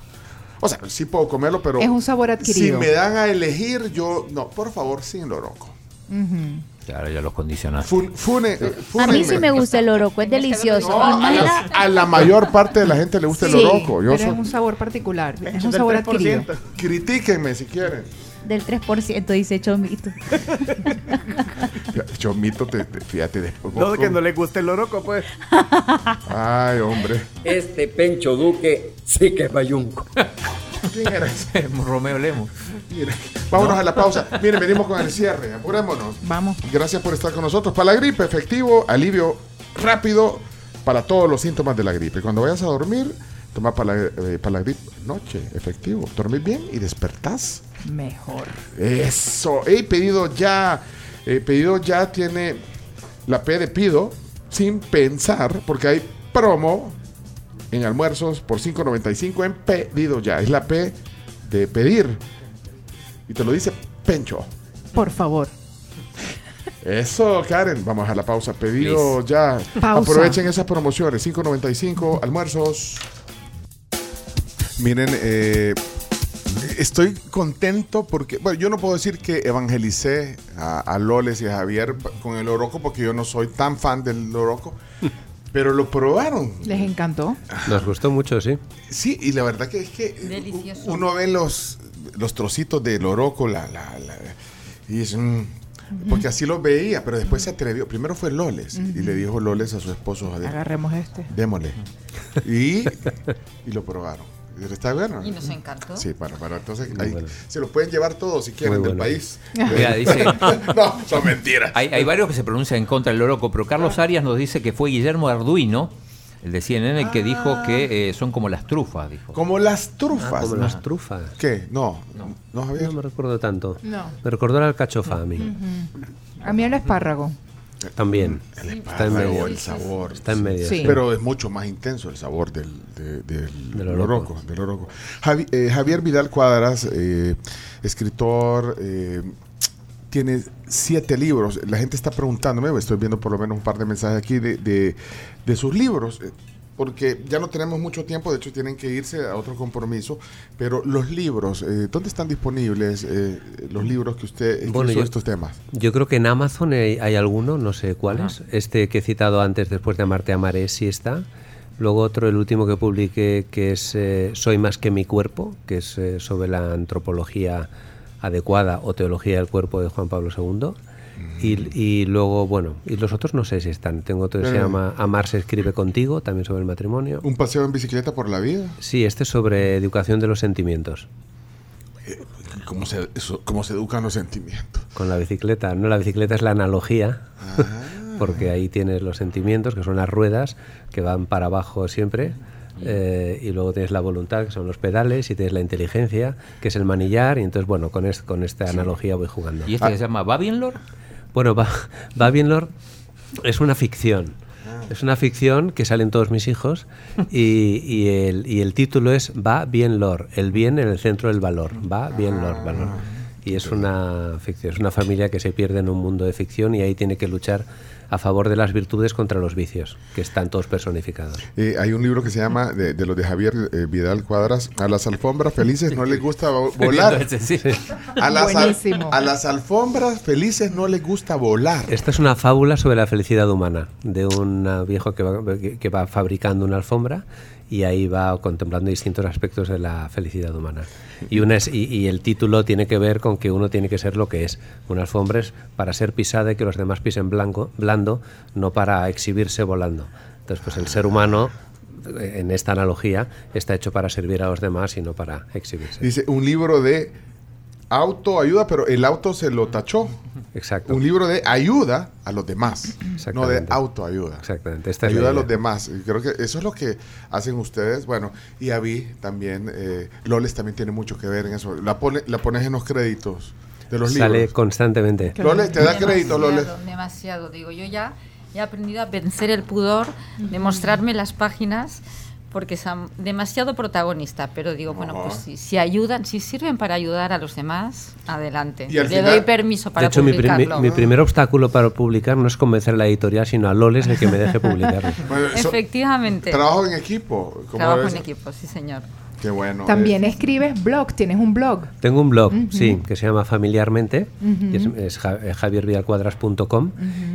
[0.61, 1.79] O sea, sí puedo comerlo, pero...
[1.81, 2.79] Es un sabor Si adquirido.
[2.81, 4.27] me dan a elegir, yo...
[4.31, 5.69] No, por favor, sin loroco.
[6.11, 6.61] Ujú.
[6.87, 7.89] Claro, ya los condicionaste.
[7.89, 8.59] Fun- fune-
[8.99, 10.89] A mí sí me gusta el oroco, es delicioso.
[10.89, 14.03] No, a, la, a la mayor parte de la gente le gusta Sí, el oroco.
[14.03, 15.35] Yo pero soy- es un sabor particular.
[15.47, 15.99] Es un sabor 3%.
[15.99, 16.45] adquirido.
[16.79, 18.05] Critíquenme si quieren.
[18.47, 20.11] del 3%, dice Chomito.
[22.17, 23.75] Chomito, te, te- fíjate después.
[23.75, 25.25] No, que no le guste el loroco, pues.
[26.29, 27.21] Ay, hombre.
[27.45, 30.07] Este Pencho Duque sí que es bayunco.
[30.93, 31.69] ¿Quién era ese?
[31.85, 32.51] Romeo Lemos.
[32.91, 33.13] Mire,
[33.51, 34.29] vámonos a la pausa.
[34.43, 35.53] Miren, venimos con el cierre.
[35.55, 36.17] Apurémonos.
[36.23, 36.57] Vamos.
[36.73, 37.75] Gracias por estar con nosotros.
[37.75, 39.37] Para la gripe, efectivo, alivio
[39.83, 40.39] rápido
[40.85, 42.21] para todos los síntomas de la gripe.
[42.21, 43.13] Cuando vayas a dormir,
[43.55, 46.09] toma para la, eh, para la gripe noche, efectivo.
[46.17, 47.63] Dormís bien y despertás.
[47.91, 48.47] Mejor.
[48.79, 49.61] Eso.
[49.67, 50.83] He pedido ya.
[51.27, 52.57] eh, pedido ya tiene
[53.27, 54.11] la P de pido
[54.51, 56.93] sin pensar, porque hay promo
[57.71, 60.41] en almuerzos por 5.95 en pedido ya.
[60.41, 60.93] Es la P
[61.51, 62.17] de pedir.
[63.29, 63.73] Y te lo dice
[64.05, 64.45] Pencho.
[64.95, 65.49] Por favor.
[66.85, 67.85] Eso, Karen.
[67.85, 68.53] Vamos a la pausa.
[68.53, 69.59] Pedido ya.
[69.81, 70.11] Pausa.
[70.11, 71.27] Aprovechen esas promociones.
[71.27, 72.97] 5.95 almuerzos.
[74.79, 75.75] Miren, eh,
[76.79, 81.57] estoy contento porque, bueno, yo no puedo decir que evangelicé a, a Loles y a
[81.57, 84.75] Javier con el Oroco porque yo no soy tan fan del Oroco,
[85.53, 86.53] pero lo probaron.
[86.65, 87.37] ¿Les encantó?
[87.69, 88.59] Nos gustó mucho, sí.
[88.91, 90.93] Sí, y la verdad que es que Delicioso.
[90.93, 91.79] uno ve los,
[92.17, 94.17] los trocitos del Oroco la, la, la-
[94.89, 95.41] y es mm,
[96.09, 97.89] porque así lo veía, pero después se atrevió.
[97.89, 101.25] Primero fue Loles y le dijo Loles a su esposo Javier, Agarremos este.
[101.35, 101.73] démosle.
[102.47, 102.85] Y,
[103.67, 104.27] y lo probaron.
[104.61, 105.25] Y Está bueno.
[105.25, 105.97] Y nos encantó.
[105.97, 106.57] Sí, para, para.
[106.57, 107.29] Entonces, ahí bueno.
[107.49, 109.39] se los pueden llevar todos si quieren del país.
[109.55, 110.25] Mira, dice-
[110.77, 111.73] no, son mentiras.
[111.75, 114.61] Hay, hay varios que se pronuncian en contra del loroco, pero Carlos Arias nos dice
[114.63, 115.91] que fue Guillermo Arduino,
[116.45, 119.33] el de CNN, el que dijo que eh, son como las trufas, dijo.
[119.33, 120.41] Como las Ah, trufas.
[120.43, 121.23] como las trufas.
[121.39, 121.67] ¿Qué?
[121.71, 122.85] No, no, no, Javier.
[122.85, 123.77] No me recuerdo tanto.
[123.83, 124.05] No.
[124.23, 125.57] Me recordó la alcachofa a mí.
[126.45, 127.33] A mí el espárrago.
[127.95, 128.41] También.
[128.63, 129.47] El Está en medio.
[129.47, 130.13] el sabor.
[130.13, 130.69] Está en medio.
[130.69, 130.79] Sí.
[130.79, 130.83] sí.
[130.87, 134.33] Pero es mucho más intenso el sabor del, de- del, Del oroco.
[134.35, 134.43] oroco.
[134.47, 134.89] del oroco.
[135.23, 137.37] Javi- eh, Javier Vidal Cuadras, eh,
[137.83, 139.23] escritor, eh,
[140.11, 141.61] tiene siete libros.
[141.69, 144.57] La gente está preguntándome, estoy viendo por lo menos un par de mensajes aquí de,
[144.57, 144.97] de-
[145.47, 146.21] de sus libros.
[146.79, 150.19] Porque ya no tenemos mucho tiempo, de hecho tienen que irse a otro compromiso,
[150.57, 153.41] pero los libros, eh, ¿dónde están disponibles eh,
[153.73, 155.57] los libros que usted escribió Bueno, sobre yo- estos temas?
[155.73, 158.43] Yo creo que en Amazon hay, hay alguno, no sé cuáles.
[158.53, 161.25] Este que he citado antes, después de Amarte Amaré, sí está.
[161.81, 165.79] Luego otro, el último que publiqué, que es eh, Soy más que mi cuerpo, que
[165.79, 167.69] es eh, sobre la antropología
[168.21, 170.75] adecuada o teología del cuerpo de Juan Pablo II.
[171.41, 174.03] Y, y luego, bueno, y los otros no sé si están.
[174.03, 177.21] Tengo otro que se llama Amar se escribe contigo, también sobre el matrimonio.
[177.23, 178.67] ¿Un paseo en bicicleta por la vida?
[178.81, 181.09] Sí, este es sobre educación de los sentimientos.
[182.65, 184.83] ¿Cómo se, eso- cómo se educan los sentimientos?
[184.95, 185.75] Con la bicicleta.
[185.75, 187.65] No, la bicicleta es la analogía, Ah.
[188.19, 190.57] porque ahí tienes los sentimientos, que son las ruedas,
[190.91, 192.33] que van para abajo siempre.
[192.81, 196.69] eh, y luego tienes la voluntad, que son los pedales, y tienes la inteligencia, que
[196.69, 197.39] es el manillar.
[197.39, 199.65] Y entonces, bueno, con, es- con esta analogía voy jugando.
[199.69, 200.75] ¿Y este que se llama Babylon?
[201.35, 201.55] Bueno,
[202.33, 202.69] bien, Lord.
[203.45, 204.35] Es una ficción.
[204.67, 204.85] Ah.
[204.91, 206.87] Es una ficción que salen todos mis hijos
[207.31, 210.29] y, y el, y el título es Va bien, Lord.
[210.35, 211.73] El bien en el centro del valor.
[211.91, 212.65] Va bien, Lord.
[212.65, 212.89] Valor.
[213.45, 214.73] Y es una ficción.
[214.73, 217.29] Es una familia que se pierde en un mundo de ficción y ahí tiene que
[217.29, 217.65] luchar
[218.11, 221.39] a favor de las virtudes contra los vicios, que están todos personificados.
[221.57, 224.71] Eh, hay un libro que se llama, de, de los de Javier eh, Vidal Cuadras,
[224.79, 227.15] A las alfombras felices no les gusta vo- volar.
[227.23, 227.61] Ese sí.
[228.21, 229.11] A las, al- Buenísimo.
[229.13, 231.85] a las alfombras felices no les gusta volar.
[231.89, 235.79] Esta es una fábula sobre la felicidad humana, de un ah, viejo que va, que-
[235.79, 237.25] que va fabricando una alfombra
[237.71, 240.83] y ahí va contemplando distintos aspectos de la felicidad humana.
[241.31, 243.99] Y, una es- y, y el título tiene que ver con que uno tiene que
[243.99, 244.59] ser lo que es.
[244.89, 248.21] Una alfombra es para ser pisada y que los demás pisen blanco, blando,
[248.55, 250.07] no para exhibirse volando.
[250.41, 251.51] Entonces, pues el ser humano,
[252.19, 256.03] eh, en esta analogía, está hecho para servir a los demás y no para exhibirse.
[256.03, 257.13] Dice, un libro de
[257.89, 260.09] autoayuda, pero el auto se lo tachó.
[260.55, 260.95] Exacto.
[260.95, 262.97] Un libro de ayuda a los demás,
[263.33, 264.37] no de autoayuda.
[264.39, 264.91] Exactamente.
[264.91, 265.89] Esta es Ayuda a los demás.
[265.89, 266.99] Y creo que eso es lo que
[267.31, 268.07] hacen ustedes.
[268.07, 271.75] Bueno, y Avi también, eh, Loles también tiene mucho que ver en eso.
[271.77, 273.55] La, pone, la pones en los créditos
[273.91, 274.53] de los Sale libros.
[274.55, 275.33] constantemente.
[275.37, 276.67] Loles, te da crédito, Loles.
[276.67, 278.15] Demasiado, demasiado, digo, yo ya
[278.55, 280.07] he aprendido a vencer el pudor
[280.39, 282.03] de mostrarme las páginas
[282.53, 287.33] porque son demasiado protagonista, pero digo, bueno, pues si, si ayudan, si sirven para ayudar
[287.33, 288.87] a los demás, adelante.
[288.89, 290.81] Y Le final- doy permiso para de hecho, mi, pri- mi- publicarlo.
[290.81, 294.17] mi primer obstáculo para publicar no es convencer a la editorial, sino a Loles de
[294.17, 295.11] que me deje publicarlo.
[295.29, 296.51] Bueno, eso- Efectivamente.
[296.51, 297.63] trabajo en equipo.
[297.71, 299.03] como Trabajo en equipo, sí, señor.
[299.41, 299.85] Qué bueno.
[299.87, 301.87] También escribes blog, tienes un blog.
[302.01, 304.27] Tengo un blog, sí, que se llama Familiarmente,
[304.73, 306.91] es, es ja- eh, javiervidalcuadras.com,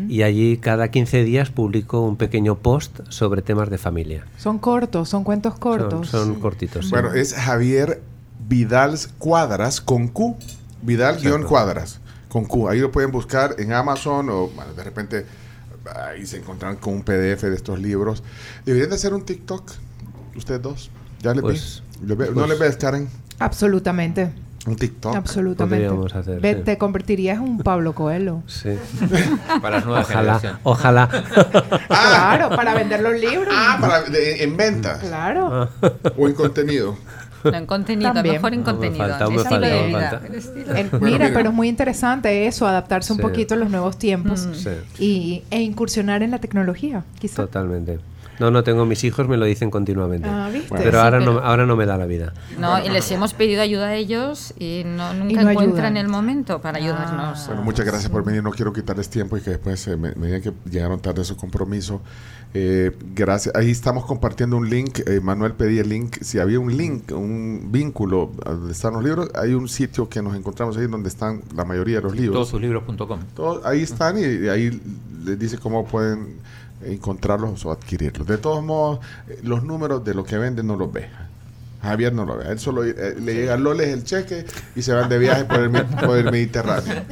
[0.09, 4.25] y allí cada 15 días publico un pequeño post sobre temas de familia.
[4.37, 6.09] Son cortos, son cuentos Son, cortos.
[6.09, 6.85] son cortitos.
[6.85, 6.91] sí.
[6.91, 8.01] Bueno, es Javier
[8.47, 10.35] Vidal Cuadras con Q.
[10.81, 11.47] Vidal guion Exacto.
[11.47, 12.67] Cuadras con Q.
[12.67, 15.25] Ahí lo pueden buscar en Amazon o bueno, de repente
[16.07, 18.23] ahí se encontrarán con un PDF de estos libros.
[18.65, 19.71] Deberían de hacer un TikTok,
[20.35, 20.89] ustedes dos.
[21.21, 23.07] Ya les Pues- Lo ve- ¿No pues- les ves, Karen?
[23.39, 24.31] Absolutamente.
[24.65, 25.13] Un TikTok.
[25.15, 26.17] Absolutamente.
[26.17, 26.61] Hacer, Ve, sí.
[26.63, 28.43] Te convertirías en un Pablo Coelho.
[28.47, 28.69] Sí.
[29.61, 30.59] Para las nuevas Ojalá, generaciones.
[30.63, 31.09] ojalá.
[31.87, 33.53] Claro, para vender los libros.
[33.55, 35.69] Ah, para, de- en ventas Claro.
[36.17, 36.95] o en contenido.
[37.43, 38.35] No, en contenido, También.
[38.35, 39.05] mejor en Aún me contenido.
[39.09, 40.09] falta, estilo falta, de vida.
[40.11, 40.27] falta.
[40.27, 40.75] el estilo.
[40.75, 41.37] El- Bueno, mira, mira.
[41.37, 43.21] pero es muy interesante eso, adaptarse un Sí.
[43.21, 44.53] poquito a los nuevos tiempos Mm.
[44.53, 47.35] Sí, y, e incursionar en la tecnología, quizá.
[47.41, 47.99] totalmente.
[48.39, 50.27] No, no tengo mis hijos, me lo dicen continuamente.
[50.29, 50.69] Ah, ¿viste?
[50.75, 52.33] Pero, Sí, ahora, pero- No, ahora no me da la vida.
[52.59, 55.97] No, y les hemos pedido ayuda a ellos y no, nunca no encuentran ayudan.
[55.97, 57.45] el momento para ayudarnos.
[57.47, 58.41] Bueno, muchas gracias por venir.
[58.43, 61.25] No quiero quitarles tiempo y que después eh, me, me digan que llegaron tarde a
[61.25, 62.01] su compromiso.
[62.55, 63.55] Eh, gracias.
[63.55, 64.99] Ahí estamos compartiendo un link.
[65.07, 66.17] Eh, Manuel pedía el link.
[66.21, 70.35] Si había un link, un vínculo donde están los libros, hay un sitio que nos
[70.35, 72.33] encontramos ahí donde están la mayoría de los libros.
[72.51, 73.19] Todosuslibros.com.
[73.35, 74.81] Todos ahí están y, y ahí
[75.25, 76.37] les dice cómo pueden
[76.85, 78.27] encontrarlos o adquirirlos.
[78.27, 81.07] De todos modos, eh, los números de lo que venden no los ve.
[81.81, 82.45] Javier no lo ve.
[82.49, 85.59] Él solo eh, le llega a Loles el cheque y se van de viaje por
[85.59, 86.95] el, por el Mediterráneo.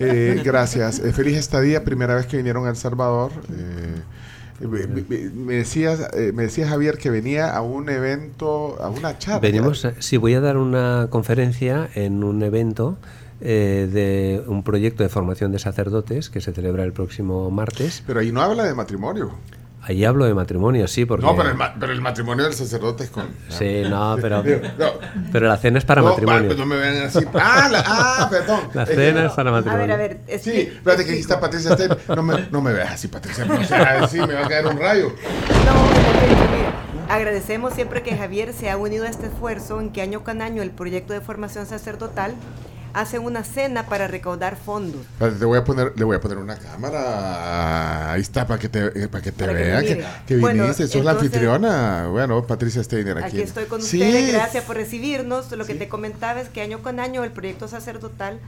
[0.00, 1.00] Eh, gracias.
[1.00, 1.82] Eh, feliz estadía.
[1.82, 3.32] Primera vez que vinieron a El Salvador.
[3.50, 8.90] Eh, me, me- me decías, eh, me decía Javier que venía a un evento, a
[8.90, 9.40] una charla.
[9.40, 12.96] Venimos, a- sí, voy a dar una conferencia en un evento
[13.40, 18.02] eh, de un proyecto de formación de sacerdotes que se celebra el próximo martes.
[18.06, 19.32] Pero ahí no habla de matrimonio.
[19.80, 21.24] Allí hablo de matrimonio, sí, porque...
[21.24, 23.26] No, pero el, ma- pero el matrimonio del sacerdote es con...
[23.48, 24.42] Sí, no, pero,
[24.78, 24.86] No.
[25.32, 26.50] pero la cena es para No, matrimonio.
[26.50, 27.20] va, no me vean así.
[27.34, 28.60] Ah, la- ah, perdón.
[28.74, 29.86] La Es que- cena es para A matrimonio.
[29.86, 30.20] ver, a ver.
[30.26, 31.90] es Sí, que- espérate que aquí está Patricia Stein.
[32.08, 33.46] No me, no me veas así, Patricia.
[33.50, 35.08] O sea, sí, me va a caer un rayo.
[35.64, 37.14] No.
[37.14, 40.62] Agradecemos siempre que Javier se ha unido a este esfuerzo en que año con año
[40.62, 42.34] el proyecto de formación sacerdotal
[42.94, 45.02] hace una cena para recaudar fondos.
[45.18, 48.12] Te voy a poner, le voy a poner una cámara.
[48.12, 50.62] Ahí está, para que te, eh, para que te Para que vean que, que Bueno,
[50.64, 50.86] viniste.
[50.88, 52.08] Sos la anfitriona.
[52.10, 53.26] Bueno, Patricia Steiner aquí.
[53.38, 54.02] Aquí estoy con Sí.
[54.02, 55.50] ustedes, gracias por recibirnos.
[55.52, 55.78] Lo que Sí.
[55.78, 58.38] te comentaba es que año con año el proyecto sacerdotal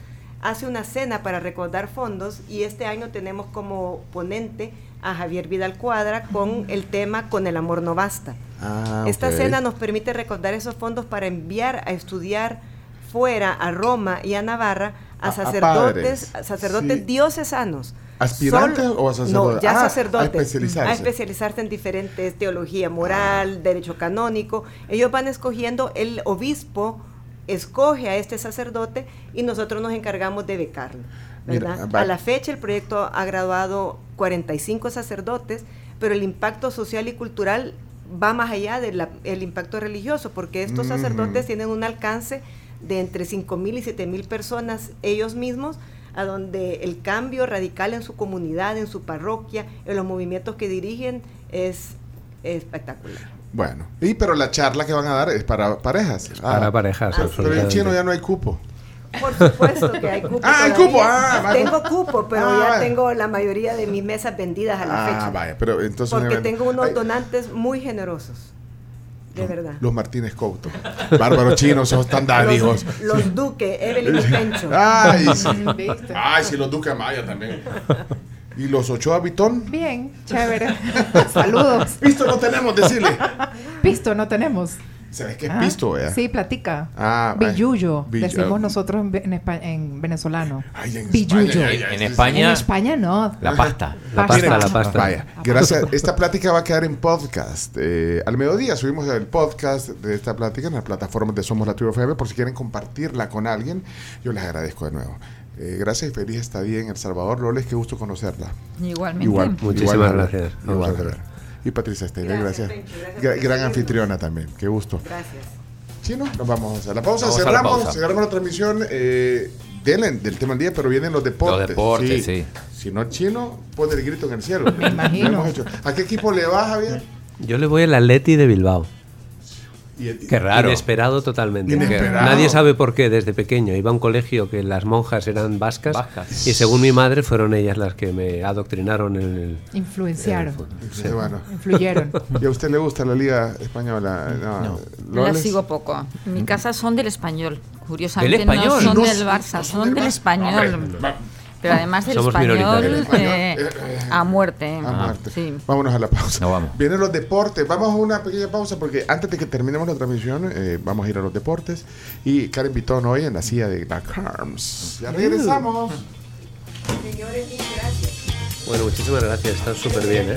[0.43, 4.72] hace una cena para recaudar fondos y este año tenemos como ponente
[5.03, 8.34] a Javier Vidal Cuadra con el tema Con el amor no basta.
[8.62, 12.61] Ah, Esta cena nos permite recaudar esos fondos para enviar a estudiar
[13.11, 17.05] fuera a Roma y a Navarra A- a a sacerdotes, a sacerdotes Sí.
[17.05, 17.95] diocesanos.
[18.19, 19.55] ¿Aspirantes o a sacerdotes?
[19.57, 20.27] No, ya Ah, a sacerdotes.
[20.29, 20.91] especializarse.
[20.91, 24.65] A especializarse en diferentes teología moral, derecho canónico.
[24.89, 27.01] Ellos van escogiendo, el obispo
[27.47, 31.01] escoge a este sacerdote y nosotros nos encargamos de becarlo.
[31.47, 31.89] Mira, ¿verdad?
[31.95, 35.65] va- a la fecha el proyecto ha graduado 45 sacerdotes,
[35.99, 37.73] pero el impacto social y cultural
[38.23, 40.91] va más allá del impacto religioso, porque estos Mm.
[40.91, 42.43] sacerdotes tienen un alcance
[42.81, 45.76] de entre 5 mil y 7 mil personas ellos mismos,
[46.14, 50.68] a donde el cambio radical en su comunidad, en su parroquia, en los movimientos que
[50.68, 51.22] dirigen
[51.53, 51.91] es
[52.43, 53.31] espectacular.
[53.53, 56.31] Bueno, y pero la charla que van a dar es para parejas.
[56.39, 58.59] Ah, para parejas, Pero en chino ya no hay cupo.
[59.20, 60.39] Por supuesto que hay cupo.
[60.45, 62.81] Ah, hay cupo, ah, tengo cupo, pero Ah, ya vaya.
[62.81, 65.31] tengo la mayoría de mis mesas vendidas a la Ah, fecha.
[65.31, 66.12] vaya, pero entonces...
[66.12, 68.50] un Porque tengo unos donantes muy generosos.
[69.35, 69.74] De verdad.
[69.81, 70.68] Los Martínez Couto.
[71.18, 72.85] Bárbaro chino, sos tan dádivos.
[73.03, 74.70] Los, los Duque, Evelyn Pencho.
[74.72, 75.49] Ay, sí.
[75.76, 76.12] ¿Viste?
[76.14, 77.62] Ay, sí, los Duque Maya también.
[78.57, 79.70] ¿Y los Ochoa Vitón?
[79.70, 80.74] Bien, chévere.
[81.33, 81.99] Saludos.
[82.01, 83.16] Visto no tenemos, decirle.
[83.83, 84.72] Pisto no tenemos.
[85.11, 86.13] ¿Sabes qué es Ah, pisto, eh?
[86.15, 86.89] Sí, platica.
[86.97, 87.35] Ah.
[87.39, 90.63] Billuyo, Bill- decimos nosotros en, en, espa- en venezolano.
[90.73, 91.67] Ay, en Billuyo.
[91.67, 92.03] España, En.
[92.03, 93.37] España- En España no.
[93.41, 93.97] La pasta.
[94.15, 94.49] La Pasta.
[94.49, 94.99] pasta, la pasta.
[94.99, 95.85] Vaya, gracias.
[95.93, 97.77] Esta plática va a quedar en podcast.
[97.79, 101.75] Eh, al mediodía subimos el podcast de esta plática en las plataformas de Somos la
[101.75, 103.83] Tribu FM por si quieren compartirla con alguien.
[104.25, 105.19] Yo les agradezco de nuevo.
[105.59, 107.41] Eh, gracias y feliz estadía en El Salvador.
[107.41, 108.47] Loles, qué gusto conocerla.
[108.83, 109.25] Igualmente.
[109.25, 110.53] Igual, Muchísimas igual, gracias.
[110.63, 111.30] Igual, Vamos a ver.
[111.65, 112.87] Y Patricia Steiner, Gracias, gracias.
[112.91, 115.01] Pencho, gracias Gra- por gran anfitriona también, qué gusto.
[115.05, 115.45] Gracias.
[116.03, 117.27] Chino, nos vamos a hacer la pausa.
[117.27, 117.93] Vamos a la cerramos, pausa.
[117.93, 119.51] cerramos la transmisión eh,
[119.85, 121.61] del, del tema del día, pero vienen los deportes.
[121.61, 122.45] Los deportes, sí.
[122.77, 124.73] Si no chino, pone el grito en el cielo.
[124.79, 125.29] Me imagino.
[125.31, 125.65] Lo hemos hecho.
[125.85, 127.03] ¿A qué equipo le va, Javier?
[127.41, 128.87] Yo le voy al Atleti de Bilbao.
[130.29, 130.69] Qué raro.
[130.69, 131.75] Inesperado totalmente.
[131.75, 132.27] Inesperado.
[132.27, 133.75] Nadie sabe por qué desde pequeño.
[133.75, 136.47] Iba a un colegio que las monjas eran vascas, Vascas.
[136.47, 139.59] y según mi madre fueron ellas las que me adoctrinaron en el...
[139.75, 140.55] Influenciaron.
[140.93, 141.41] Sí, bueno.
[141.53, 142.11] Influyeron.
[142.41, 144.35] ¿Y a usted le gusta la Liga Española?
[144.41, 144.81] No.
[145.13, 146.07] ¿Lo La sigo poco.
[146.27, 147.59] En mi casa son del español.
[147.87, 148.69] Curiosamente ¿Del español?
[148.69, 150.89] no son No del Barça, no son son del del español.
[151.61, 152.57] Pero además Somos español
[153.13, 153.69] eh,
[154.11, 154.81] a muerte.
[154.85, 155.31] A muerte.
[155.31, 155.55] Sí.
[155.67, 156.41] Vámonos a la pausa.
[156.41, 156.71] No, vamos.
[156.79, 157.67] Vienen los deportes.
[157.69, 161.11] Vamos a una pequeña pausa porque antes de que terminemos la transmisión, eh, vamos a
[161.11, 161.85] ir a los deportes.
[162.25, 165.01] Y Karen Vitón hoy en la silla de la Carms.
[165.03, 165.93] Ya regresamos.
[168.67, 169.57] Bueno, muchísimas gracias.
[169.57, 170.37] Están súper bien, ¿eh?